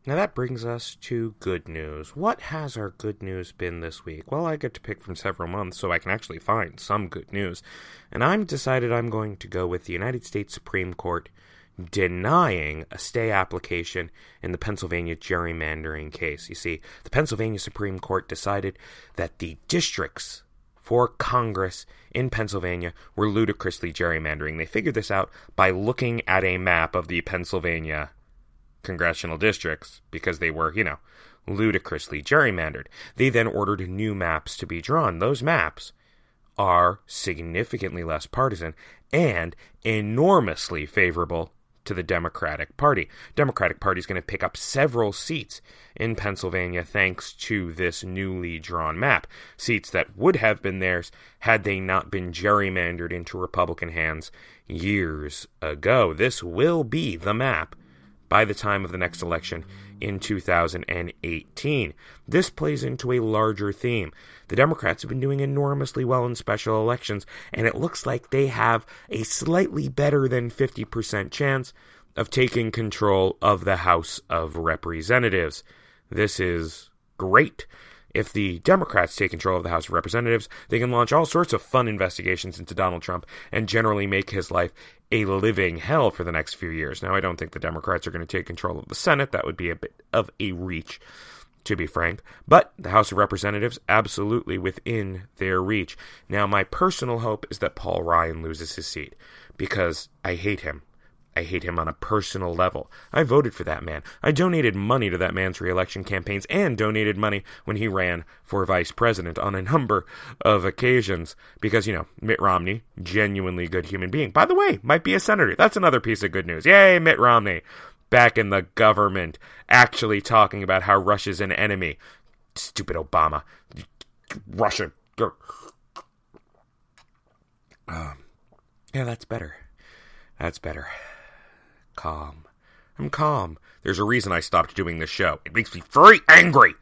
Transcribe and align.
Now 0.06 0.14
that 0.14 0.34
brings 0.34 0.64
us 0.64 0.94
to 1.02 1.34
good 1.40 1.68
news. 1.68 2.16
What 2.16 2.40
has 2.40 2.74
our 2.78 2.90
good 2.96 3.22
news 3.22 3.52
been 3.52 3.80
this 3.80 4.02
week? 4.06 4.32
Well, 4.32 4.46
I 4.46 4.56
get 4.56 4.72
to 4.74 4.80
pick 4.80 5.02
from 5.02 5.14
several 5.14 5.46
months, 5.46 5.78
so 5.78 5.92
I 5.92 5.98
can 5.98 6.10
actually 6.10 6.38
find 6.38 6.80
some 6.80 7.08
good 7.08 7.30
news. 7.34 7.62
And 8.10 8.24
I'm 8.24 8.46
decided 8.46 8.92
I'm 8.92 9.10
going 9.10 9.36
to 9.36 9.46
go 9.46 9.66
with 9.66 9.84
the 9.84 9.92
United 9.92 10.24
States 10.24 10.54
Supreme 10.54 10.94
Court 10.94 11.28
denying 11.90 12.86
a 12.90 12.96
stay 12.96 13.30
application 13.30 14.10
in 14.42 14.52
the 14.52 14.58
Pennsylvania 14.58 15.16
gerrymandering 15.16 16.10
case. 16.10 16.48
You 16.48 16.54
see, 16.54 16.80
the 17.04 17.10
Pennsylvania 17.10 17.58
Supreme 17.58 17.98
Court 17.98 18.26
decided 18.26 18.78
that 19.16 19.38
the 19.38 19.58
districts 19.68 20.44
for 20.76 21.08
Congress 21.08 21.84
in 22.10 22.30
Pennsylvania 22.30 22.94
were 23.16 23.28
ludicrously 23.28 23.92
gerrymandering. 23.92 24.56
They 24.56 24.66
figured 24.66 24.94
this 24.94 25.10
out 25.10 25.30
by 25.56 25.70
looking 25.70 26.22
at 26.26 26.42
a 26.42 26.56
map 26.56 26.94
of 26.94 27.08
the 27.08 27.20
Pennsylvania 27.20 28.12
congressional 28.82 29.38
districts 29.38 30.00
because 30.10 30.38
they 30.38 30.50
were, 30.50 30.72
you 30.74 30.84
know, 30.84 30.98
ludicrously 31.46 32.22
gerrymandered. 32.22 32.86
They 33.16 33.28
then 33.28 33.46
ordered 33.46 33.88
new 33.88 34.14
maps 34.14 34.56
to 34.58 34.66
be 34.66 34.80
drawn. 34.80 35.18
Those 35.18 35.42
maps 35.42 35.92
are 36.58 37.00
significantly 37.06 38.04
less 38.04 38.26
partisan 38.26 38.74
and 39.12 39.56
enormously 39.82 40.86
favorable 40.86 41.52
to 41.84 41.94
the 41.94 42.02
Democratic 42.02 42.76
Party. 42.76 43.08
Democratic 43.34 43.80
Party 43.80 43.98
is 43.98 44.06
going 44.06 44.20
to 44.20 44.26
pick 44.26 44.44
up 44.44 44.56
several 44.56 45.12
seats 45.12 45.60
in 45.96 46.14
Pennsylvania 46.14 46.84
thanks 46.84 47.32
to 47.32 47.72
this 47.72 48.04
newly 48.04 48.58
drawn 48.58 48.98
map. 48.98 49.26
Seats 49.56 49.90
that 49.90 50.16
would 50.16 50.36
have 50.36 50.62
been 50.62 50.78
theirs 50.78 51.10
had 51.40 51.64
they 51.64 51.80
not 51.80 52.10
been 52.10 52.32
gerrymandered 52.32 53.12
into 53.12 53.38
Republican 53.38 53.88
hands 53.88 54.30
years 54.68 55.48
ago. 55.62 56.12
This 56.12 56.42
will 56.42 56.84
be 56.84 57.16
the 57.16 57.34
map 57.34 57.74
by 58.30 58.46
the 58.46 58.54
time 58.54 58.86
of 58.86 58.92
the 58.92 58.96
next 58.96 59.20
election 59.20 59.66
in 60.00 60.18
2018. 60.18 61.94
This 62.26 62.48
plays 62.48 62.82
into 62.82 63.12
a 63.12 63.20
larger 63.20 63.72
theme. 63.72 64.12
The 64.48 64.56
Democrats 64.56 65.02
have 65.02 65.10
been 65.10 65.20
doing 65.20 65.40
enormously 65.40 66.06
well 66.06 66.24
in 66.24 66.34
special 66.34 66.80
elections, 66.80 67.26
and 67.52 67.66
it 67.66 67.74
looks 67.74 68.06
like 68.06 68.30
they 68.30 68.46
have 68.46 68.86
a 69.10 69.24
slightly 69.24 69.90
better 69.90 70.28
than 70.28 70.50
50% 70.50 71.30
chance 71.30 71.74
of 72.16 72.30
taking 72.30 72.70
control 72.70 73.36
of 73.42 73.64
the 73.64 73.76
House 73.76 74.20
of 74.30 74.56
Representatives. 74.56 75.62
This 76.08 76.40
is 76.40 76.88
great. 77.18 77.66
If 78.12 78.32
the 78.32 78.58
Democrats 78.60 79.14
take 79.14 79.30
control 79.30 79.56
of 79.56 79.62
the 79.62 79.70
House 79.70 79.86
of 79.86 79.92
Representatives, 79.92 80.48
they 80.68 80.80
can 80.80 80.90
launch 80.90 81.12
all 81.12 81.26
sorts 81.26 81.52
of 81.52 81.62
fun 81.62 81.86
investigations 81.86 82.58
into 82.58 82.74
Donald 82.74 83.02
Trump 83.02 83.26
and 83.52 83.68
generally 83.68 84.06
make 84.06 84.30
his 84.30 84.50
life 84.50 84.72
a 85.12 85.24
living 85.24 85.78
hell 85.78 86.10
for 86.10 86.24
the 86.24 86.32
next 86.32 86.54
few 86.54 86.70
years. 86.70 87.02
Now, 87.02 87.14
I 87.14 87.20
don't 87.20 87.36
think 87.36 87.52
the 87.52 87.58
Democrats 87.58 88.06
are 88.06 88.10
going 88.10 88.26
to 88.26 88.36
take 88.38 88.46
control 88.46 88.78
of 88.78 88.88
the 88.88 88.94
Senate. 88.94 89.32
That 89.32 89.44
would 89.44 89.56
be 89.56 89.70
a 89.70 89.76
bit 89.76 90.02
of 90.12 90.30
a 90.38 90.52
reach, 90.52 91.00
to 91.64 91.76
be 91.76 91.86
frank. 91.86 92.22
But 92.46 92.72
the 92.78 92.90
House 92.90 93.12
of 93.12 93.18
Representatives, 93.18 93.78
absolutely 93.88 94.58
within 94.58 95.24
their 95.36 95.60
reach. 95.60 95.96
Now, 96.28 96.46
my 96.46 96.64
personal 96.64 97.18
hope 97.20 97.46
is 97.50 97.58
that 97.58 97.74
Paul 97.74 98.02
Ryan 98.02 98.42
loses 98.42 98.76
his 98.76 98.86
seat 98.86 99.14
because 99.56 100.08
I 100.24 100.36
hate 100.36 100.60
him. 100.60 100.82
I 101.40 101.44
hate 101.44 101.62
him 101.62 101.78
on 101.78 101.88
a 101.88 101.94
personal 101.94 102.52
level. 102.52 102.90
I 103.14 103.22
voted 103.22 103.54
for 103.54 103.64
that 103.64 103.82
man. 103.82 104.02
I 104.22 104.30
donated 104.30 104.74
money 104.74 105.08
to 105.08 105.16
that 105.16 105.32
man's 105.32 105.58
reelection 105.58 106.04
campaigns 106.04 106.44
and 106.50 106.76
donated 106.76 107.16
money 107.16 107.44
when 107.64 107.78
he 107.78 107.88
ran 107.88 108.26
for 108.44 108.66
vice 108.66 108.92
president 108.92 109.38
on 109.38 109.54
a 109.54 109.62
number 109.62 110.04
of 110.42 110.66
occasions 110.66 111.36
because, 111.62 111.86
you 111.86 111.94
know, 111.94 112.04
Mitt 112.20 112.42
Romney, 112.42 112.82
genuinely 113.02 113.68
good 113.68 113.86
human 113.86 114.10
being. 114.10 114.32
By 114.32 114.44
the 114.44 114.54
way, 114.54 114.80
might 114.82 115.02
be 115.02 115.14
a 115.14 115.20
senator. 115.20 115.54
That's 115.56 115.78
another 115.78 115.98
piece 115.98 116.22
of 116.22 116.30
good 116.30 116.46
news. 116.46 116.66
Yay, 116.66 116.98
Mitt 116.98 117.18
Romney. 117.18 117.62
Back 118.10 118.36
in 118.36 118.50
the 118.50 118.66
government, 118.74 119.38
actually 119.66 120.20
talking 120.20 120.62
about 120.62 120.82
how 120.82 120.98
Russia's 120.98 121.40
an 121.40 121.52
enemy. 121.52 121.96
Stupid 122.54 122.96
Obama. 122.96 123.44
Russia. 124.46 124.92
Uh, 127.88 128.12
yeah, 128.92 129.04
that's 129.04 129.24
better. 129.24 129.56
That's 130.38 130.58
better 130.58 130.86
calm. 132.00 132.46
I'm 132.98 133.10
calm. 133.10 133.58
There's 133.82 133.98
a 133.98 134.04
reason 134.04 134.32
I 134.32 134.40
stopped 134.40 134.74
doing 134.74 135.00
this 135.00 135.10
show. 135.10 135.38
It 135.44 135.54
makes 135.54 135.74
me 135.74 135.82
very 135.90 136.20
angry. 136.28 136.72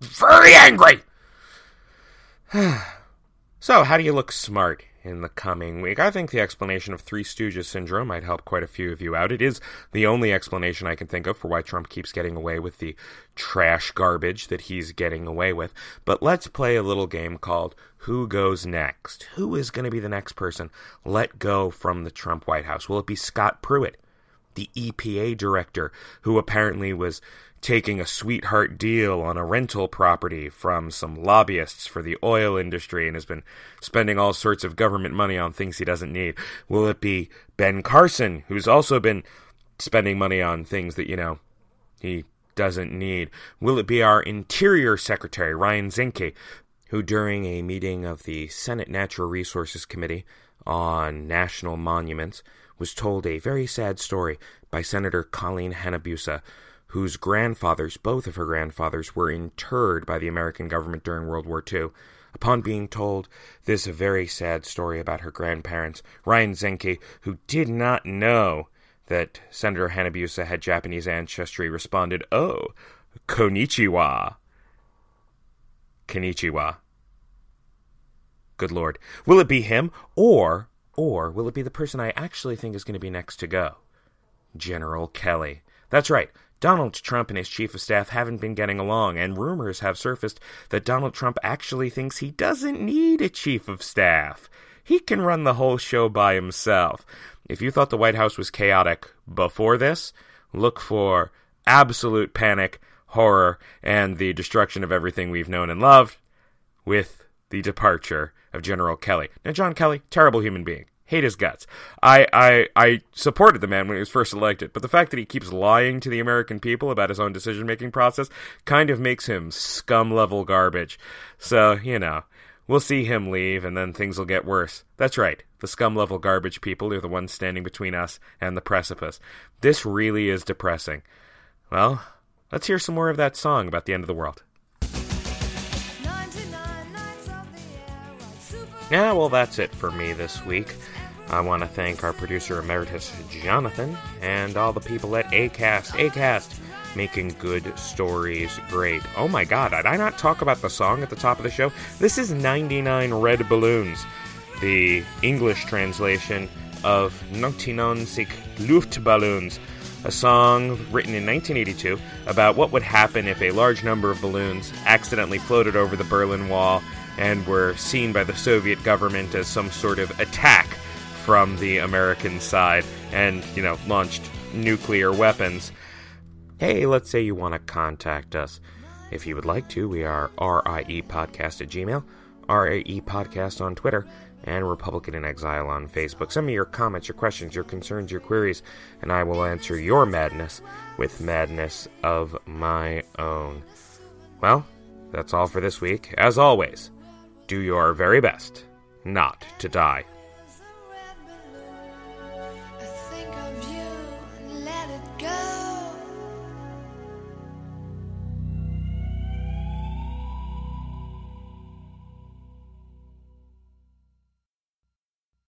Very 0.00 0.54
angry! 0.54 1.02
so, 3.60 3.84
how 3.84 3.98
do 3.98 4.02
you 4.02 4.14
look 4.14 4.32
smart 4.32 4.86
in 5.02 5.20
the 5.20 5.28
coming 5.28 5.82
week? 5.82 5.98
I 5.98 6.10
think 6.10 6.30
the 6.30 6.40
explanation 6.40 6.94
of 6.94 7.02
Three 7.02 7.22
Stooges 7.22 7.66
syndrome 7.66 8.08
might 8.08 8.24
help 8.24 8.46
quite 8.46 8.62
a 8.62 8.66
few 8.66 8.92
of 8.92 9.02
you 9.02 9.14
out. 9.14 9.30
It 9.30 9.42
is 9.42 9.60
the 9.92 10.06
only 10.06 10.32
explanation 10.32 10.86
I 10.86 10.94
can 10.94 11.06
think 11.06 11.26
of 11.26 11.36
for 11.36 11.48
why 11.48 11.60
Trump 11.60 11.90
keeps 11.90 12.10
getting 12.10 12.34
away 12.34 12.58
with 12.58 12.78
the 12.78 12.96
trash 13.36 13.90
garbage 13.90 14.48
that 14.48 14.62
he's 14.62 14.92
getting 14.92 15.26
away 15.26 15.52
with. 15.52 15.74
But 16.06 16.22
let's 16.22 16.46
play 16.46 16.76
a 16.76 16.82
little 16.82 17.06
game 17.06 17.36
called 17.36 17.74
Who 17.98 18.26
Goes 18.26 18.64
Next? 18.64 19.24
Who 19.34 19.54
is 19.54 19.70
going 19.70 19.84
to 19.84 19.90
be 19.90 20.00
the 20.00 20.08
next 20.08 20.32
person 20.32 20.70
let 21.04 21.38
go 21.38 21.68
from 21.68 22.04
the 22.04 22.10
Trump 22.10 22.46
White 22.46 22.64
House? 22.64 22.88
Will 22.88 22.98
it 22.98 23.06
be 23.06 23.16
Scott 23.16 23.60
Pruitt? 23.60 23.98
The 24.54 24.70
EPA 24.74 25.36
director, 25.36 25.92
who 26.22 26.38
apparently 26.38 26.92
was 26.92 27.20
taking 27.64 27.98
a 27.98 28.06
sweetheart 28.06 28.76
deal 28.76 29.22
on 29.22 29.38
a 29.38 29.44
rental 29.44 29.88
property 29.88 30.50
from 30.50 30.90
some 30.90 31.22
lobbyists 31.22 31.86
for 31.86 32.02
the 32.02 32.14
oil 32.22 32.58
industry 32.58 33.06
and 33.06 33.16
has 33.16 33.24
been 33.24 33.42
spending 33.80 34.18
all 34.18 34.34
sorts 34.34 34.64
of 34.64 34.76
government 34.76 35.14
money 35.14 35.38
on 35.38 35.50
things 35.50 35.78
he 35.78 35.84
doesn't 35.84 36.12
need? 36.12 36.34
Will 36.68 36.86
it 36.86 37.00
be 37.00 37.30
Ben 37.56 37.82
Carson, 37.82 38.44
who's 38.48 38.68
also 38.68 39.00
been 39.00 39.22
spending 39.78 40.18
money 40.18 40.42
on 40.42 40.62
things 40.62 40.96
that, 40.96 41.08
you 41.08 41.16
know, 41.16 41.38
he 42.00 42.24
doesn't 42.54 42.92
need? 42.92 43.30
Will 43.60 43.78
it 43.78 43.86
be 43.86 44.02
our 44.02 44.20
Interior 44.20 44.98
Secretary, 44.98 45.54
Ryan 45.54 45.88
Zinke, 45.88 46.34
who 46.90 47.02
during 47.02 47.46
a 47.46 47.62
meeting 47.62 48.04
of 48.04 48.24
the 48.24 48.46
Senate 48.48 48.90
Natural 48.90 49.26
Resources 49.26 49.86
Committee 49.86 50.26
on 50.66 51.26
National 51.26 51.78
Monuments 51.78 52.42
was 52.78 52.94
told 52.94 53.26
a 53.26 53.38
very 53.38 53.66
sad 53.66 53.98
story 53.98 54.38
by 54.70 54.82
Senator 54.82 55.22
Colleen 55.22 55.72
Hanabusa, 55.72 56.42
whose 56.88 57.16
grandfathers, 57.16 57.96
both 57.96 58.26
of 58.26 58.36
her 58.36 58.44
grandfathers, 58.44 59.16
were 59.16 59.30
interred 59.30 60.06
by 60.06 60.18
the 60.18 60.28
American 60.28 60.68
government 60.68 61.04
during 61.04 61.26
World 61.26 61.46
War 61.46 61.62
II. 61.72 61.88
Upon 62.34 62.62
being 62.62 62.88
told 62.88 63.28
this 63.64 63.86
very 63.86 64.26
sad 64.26 64.64
story 64.64 64.98
about 64.98 65.20
her 65.20 65.30
grandparents, 65.30 66.02
Ryan 66.24 66.52
Zinke, 66.52 66.98
who 67.22 67.38
did 67.46 67.68
not 67.68 68.04
know 68.04 68.68
that 69.06 69.40
Senator 69.50 69.90
Hanabusa 69.90 70.46
had 70.46 70.60
Japanese 70.60 71.06
ancestry, 71.06 71.68
responded, 71.68 72.24
Oh, 72.32 72.68
konnichiwa. 73.28 74.36
Konnichiwa. 76.08 76.76
Good 78.56 78.72
Lord. 78.72 78.98
Will 79.26 79.40
it 79.40 79.48
be 79.48 79.62
him, 79.62 79.90
or 80.16 80.68
or 80.96 81.30
will 81.30 81.48
it 81.48 81.54
be 81.54 81.62
the 81.62 81.70
person 81.70 82.00
I 82.00 82.12
actually 82.16 82.56
think 82.56 82.74
is 82.74 82.84
going 82.84 82.94
to 82.94 83.00
be 83.00 83.10
next 83.10 83.36
to 83.38 83.46
go? 83.46 83.76
General 84.56 85.08
Kelly. 85.08 85.62
That's 85.90 86.10
right. 86.10 86.30
Donald 86.60 86.94
Trump 86.94 87.28
and 87.30 87.36
his 87.36 87.48
chief 87.48 87.74
of 87.74 87.80
staff 87.80 88.08
haven't 88.08 88.40
been 88.40 88.54
getting 88.54 88.78
along, 88.78 89.18
and 89.18 89.36
rumors 89.36 89.80
have 89.80 89.98
surfaced 89.98 90.40
that 90.70 90.84
Donald 90.84 91.12
Trump 91.12 91.38
actually 91.42 91.90
thinks 91.90 92.18
he 92.18 92.30
doesn't 92.30 92.80
need 92.80 93.20
a 93.20 93.28
chief 93.28 93.68
of 93.68 93.82
staff. 93.82 94.48
He 94.82 94.98
can 94.98 95.20
run 95.20 95.44
the 95.44 95.54
whole 95.54 95.76
show 95.76 96.08
by 96.08 96.34
himself. 96.34 97.04
If 97.48 97.60
you 97.60 97.70
thought 97.70 97.90
the 97.90 97.98
White 97.98 98.14
House 98.14 98.38
was 98.38 98.50
chaotic 98.50 99.10
before 99.32 99.76
this, 99.76 100.12
look 100.52 100.80
for 100.80 101.32
absolute 101.66 102.32
panic, 102.32 102.80
horror, 103.08 103.58
and 103.82 104.16
the 104.16 104.32
destruction 104.32 104.82
of 104.82 104.92
everything 104.92 105.30
we've 105.30 105.48
known 105.48 105.70
and 105.70 105.80
loved 105.80 106.16
with 106.84 107.24
the 107.50 107.62
departure 107.62 108.32
of 108.54 108.62
General 108.62 108.96
Kelly. 108.96 109.28
Now, 109.44 109.52
John 109.52 109.74
Kelly, 109.74 110.00
terrible 110.10 110.40
human 110.40 110.64
being. 110.64 110.86
hate 111.06 111.24
his 111.24 111.36
guts. 111.36 111.66
I, 112.02 112.26
I 112.32 112.68
I 112.76 113.00
supported 113.12 113.60
the 113.60 113.66
man 113.66 113.86
when 113.88 113.96
he 113.96 114.00
was 114.00 114.08
first 114.08 114.32
elected, 114.32 114.72
but 114.72 114.80
the 114.82 114.88
fact 114.88 115.10
that 115.10 115.18
he 115.18 115.26
keeps 115.26 115.52
lying 115.52 116.00
to 116.00 116.08
the 116.08 116.20
American 116.20 116.60
people 116.60 116.90
about 116.90 117.10
his 117.10 117.20
own 117.20 117.32
decision 117.32 117.66
making 117.66 117.92
process 117.92 118.30
kind 118.64 118.88
of 118.90 119.00
makes 119.00 119.26
him 119.26 119.50
scum 119.50 120.12
level 120.14 120.44
garbage. 120.44 120.98
So, 121.38 121.72
you 121.72 121.98
know, 121.98 122.22
we'll 122.66 122.80
see 122.80 123.04
him 123.04 123.30
leave 123.30 123.64
and 123.66 123.76
then 123.76 123.92
things 123.92 124.18
will 124.18 124.24
get 124.24 124.46
worse. 124.46 124.82
That's 124.96 125.18
right. 125.18 125.42
The 125.60 125.66
scum 125.68 125.94
level 125.94 126.18
garbage 126.18 126.60
people 126.62 126.92
are 126.94 127.00
the 127.00 127.08
ones 127.08 127.32
standing 127.32 127.64
between 127.64 127.94
us 127.94 128.18
and 128.40 128.56
the 128.56 128.62
precipice. 128.62 129.20
This 129.60 129.84
really 129.84 130.30
is 130.30 130.44
depressing. 130.44 131.02
Well, 131.70 132.02
let's 132.50 132.66
hear 132.66 132.78
some 132.78 132.94
more 132.94 133.10
of 133.10 133.18
that 133.18 133.36
song 133.36 133.68
about 133.68 133.84
the 133.86 133.94
end 133.94 134.02
of 134.04 134.08
the 134.08 134.14
world. 134.14 134.42
Yeah, 138.90 139.12
well, 139.12 139.30
that's 139.30 139.58
it 139.58 139.74
for 139.74 139.90
me 139.90 140.12
this 140.12 140.44
week. 140.44 140.74
I 141.28 141.40
want 141.40 141.62
to 141.62 141.68
thank 141.68 142.04
our 142.04 142.12
producer 142.12 142.58
emeritus, 142.58 143.12
Jonathan, 143.30 143.96
and 144.20 144.56
all 144.58 144.74
the 144.74 144.80
people 144.80 145.16
at 145.16 145.24
ACAST. 145.32 145.92
ACAST, 145.92 146.60
making 146.94 147.34
good 147.38 147.76
stories 147.78 148.60
great. 148.68 149.02
Oh 149.16 149.26
my 149.26 149.44
god, 149.44 149.70
did 149.70 149.86
I 149.86 149.96
not 149.96 150.18
talk 150.18 150.42
about 150.42 150.60
the 150.60 150.68
song 150.68 151.02
at 151.02 151.08
the 151.08 151.16
top 151.16 151.38
of 151.38 151.44
the 151.44 151.50
show? 151.50 151.72
This 151.98 152.18
is 152.18 152.30
99 152.30 153.14
Red 153.14 153.48
Balloons, 153.48 154.04
the 154.60 155.02
English 155.22 155.64
translation 155.64 156.48
of 156.84 157.20
99 157.32 158.04
Luftballons, 158.58 159.58
a 160.04 160.10
song 160.10 160.72
written 160.92 161.14
in 161.14 161.24
1982 161.24 161.98
about 162.26 162.56
what 162.56 162.70
would 162.70 162.82
happen 162.82 163.26
if 163.26 163.40
a 163.40 163.50
large 163.50 163.82
number 163.82 164.10
of 164.10 164.20
balloons 164.20 164.74
accidentally 164.84 165.38
floated 165.38 165.74
over 165.74 165.96
the 165.96 166.04
Berlin 166.04 166.50
Wall 166.50 166.82
and 167.18 167.46
were 167.46 167.74
seen 167.76 168.12
by 168.12 168.24
the 168.24 168.36
Soviet 168.36 168.82
government 168.82 169.34
as 169.34 169.46
some 169.46 169.70
sort 169.70 169.98
of 169.98 170.18
attack 170.20 170.66
from 171.24 171.56
the 171.56 171.78
American 171.78 172.40
side 172.40 172.84
and, 173.12 173.44
you 173.54 173.62
know, 173.62 173.78
launched 173.86 174.28
nuclear 174.52 175.12
weapons. 175.12 175.72
Hey, 176.58 176.86
let's 176.86 177.10
say 177.10 177.20
you 177.20 177.34
want 177.34 177.54
to 177.54 177.58
contact 177.58 178.36
us. 178.36 178.60
If 179.10 179.26
you 179.26 179.34
would 179.34 179.44
like 179.44 179.68
to, 179.70 179.88
we 179.88 180.04
are 180.04 180.30
RIE 180.40 181.02
Podcast 181.02 181.60
at 181.60 181.68
Gmail, 181.68 182.04
RAE 182.48 183.00
Podcast 183.00 183.60
on 183.60 183.74
Twitter, 183.74 184.06
and 184.44 184.68
Republican 184.68 185.14
in 185.14 185.24
Exile 185.24 185.68
on 185.68 185.88
Facebook. 185.88 186.30
Send 186.30 186.46
me 186.46 186.52
your 186.52 186.66
comments, 186.66 187.08
your 187.08 187.14
questions, 187.14 187.54
your 187.54 187.64
concerns, 187.64 188.10
your 188.10 188.20
queries, 188.20 188.62
and 189.00 189.10
I 189.10 189.22
will 189.22 189.44
answer 189.44 189.80
your 189.80 190.04
madness 190.04 190.60
with 190.98 191.20
madness 191.20 191.88
of 192.02 192.36
my 192.46 193.02
own. 193.18 193.62
Well, 194.42 194.66
that's 195.10 195.32
all 195.32 195.46
for 195.46 195.60
this 195.60 195.80
week. 195.80 196.12
As 196.18 196.36
always, 196.36 196.90
do 197.46 197.60
your 197.60 197.92
very 197.92 198.20
best 198.20 198.64
not 199.04 199.44
to 199.58 199.68
die 199.68 200.04